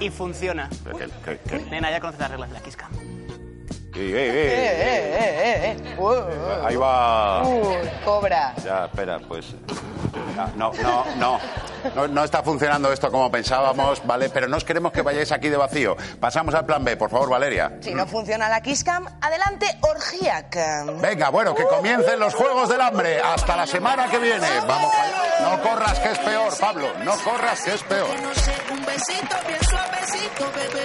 Y 0.00 0.10
funciona. 0.10 0.68
Que- 1.48 1.58
Nena, 1.70 1.90
ya 1.90 2.00
conoces 2.00 2.20
las 2.20 2.30
reglas 2.30 2.50
de 2.50 2.54
la 2.54 2.60
Kiss 2.62 2.76
Cam. 2.76 2.90
Eh, 3.98 4.10
eh, 4.10 5.16
eh. 5.16 5.16
eh, 5.18 5.76
eh. 5.78 5.94
Uh, 5.98 6.66
Ahí 6.66 6.76
va. 6.76 7.42
uh, 7.44 7.74
cobra. 8.04 8.54
Ya, 8.64 8.84
espera, 8.84 9.18
pues. 9.26 9.46
No, 10.54 10.72
no, 10.82 11.04
no. 11.16 11.38
No, 11.94 12.08
no 12.08 12.24
está 12.24 12.42
funcionando 12.42 12.92
esto 12.92 13.10
como 13.10 13.30
pensábamos, 13.30 14.04
¿vale? 14.04 14.28
Pero 14.28 14.48
no 14.48 14.56
os 14.56 14.64
queremos 14.64 14.92
que 14.92 15.02
vayáis 15.02 15.30
aquí 15.32 15.48
de 15.48 15.56
vacío. 15.56 15.96
Pasamos 16.20 16.54
al 16.54 16.66
plan 16.66 16.84
B, 16.84 16.96
por 16.96 17.08
favor, 17.10 17.30
Valeria. 17.30 17.78
Si 17.80 17.94
no 17.94 18.06
funciona 18.06 18.48
la 18.48 18.60
kiss 18.60 18.82
cam, 18.84 19.06
adelante 19.20 19.66
orgía 19.82 20.48
cam. 20.50 21.00
Venga, 21.00 21.30
bueno, 21.30 21.54
que 21.54 21.64
comiencen 21.64 22.18
los 22.18 22.34
Juegos 22.34 22.68
del 22.68 22.80
Hambre. 22.80 23.20
Hasta 23.20 23.56
la 23.56 23.66
semana 23.66 24.08
que 24.10 24.18
viene. 24.18 24.48
Vamos. 24.66 24.92
No 25.40 25.62
corras, 25.62 25.98
que 26.00 26.10
es 26.10 26.18
peor, 26.18 26.52
Pablo. 26.58 26.88
No 27.04 27.12
corras, 27.18 27.62
que 27.62 27.74
es 27.74 27.82
peor. 27.84 28.08
Un 28.72 28.84
besito 28.84 29.36
bien 29.46 29.60
suavecito, 29.62 30.52
bebé. 30.54 30.84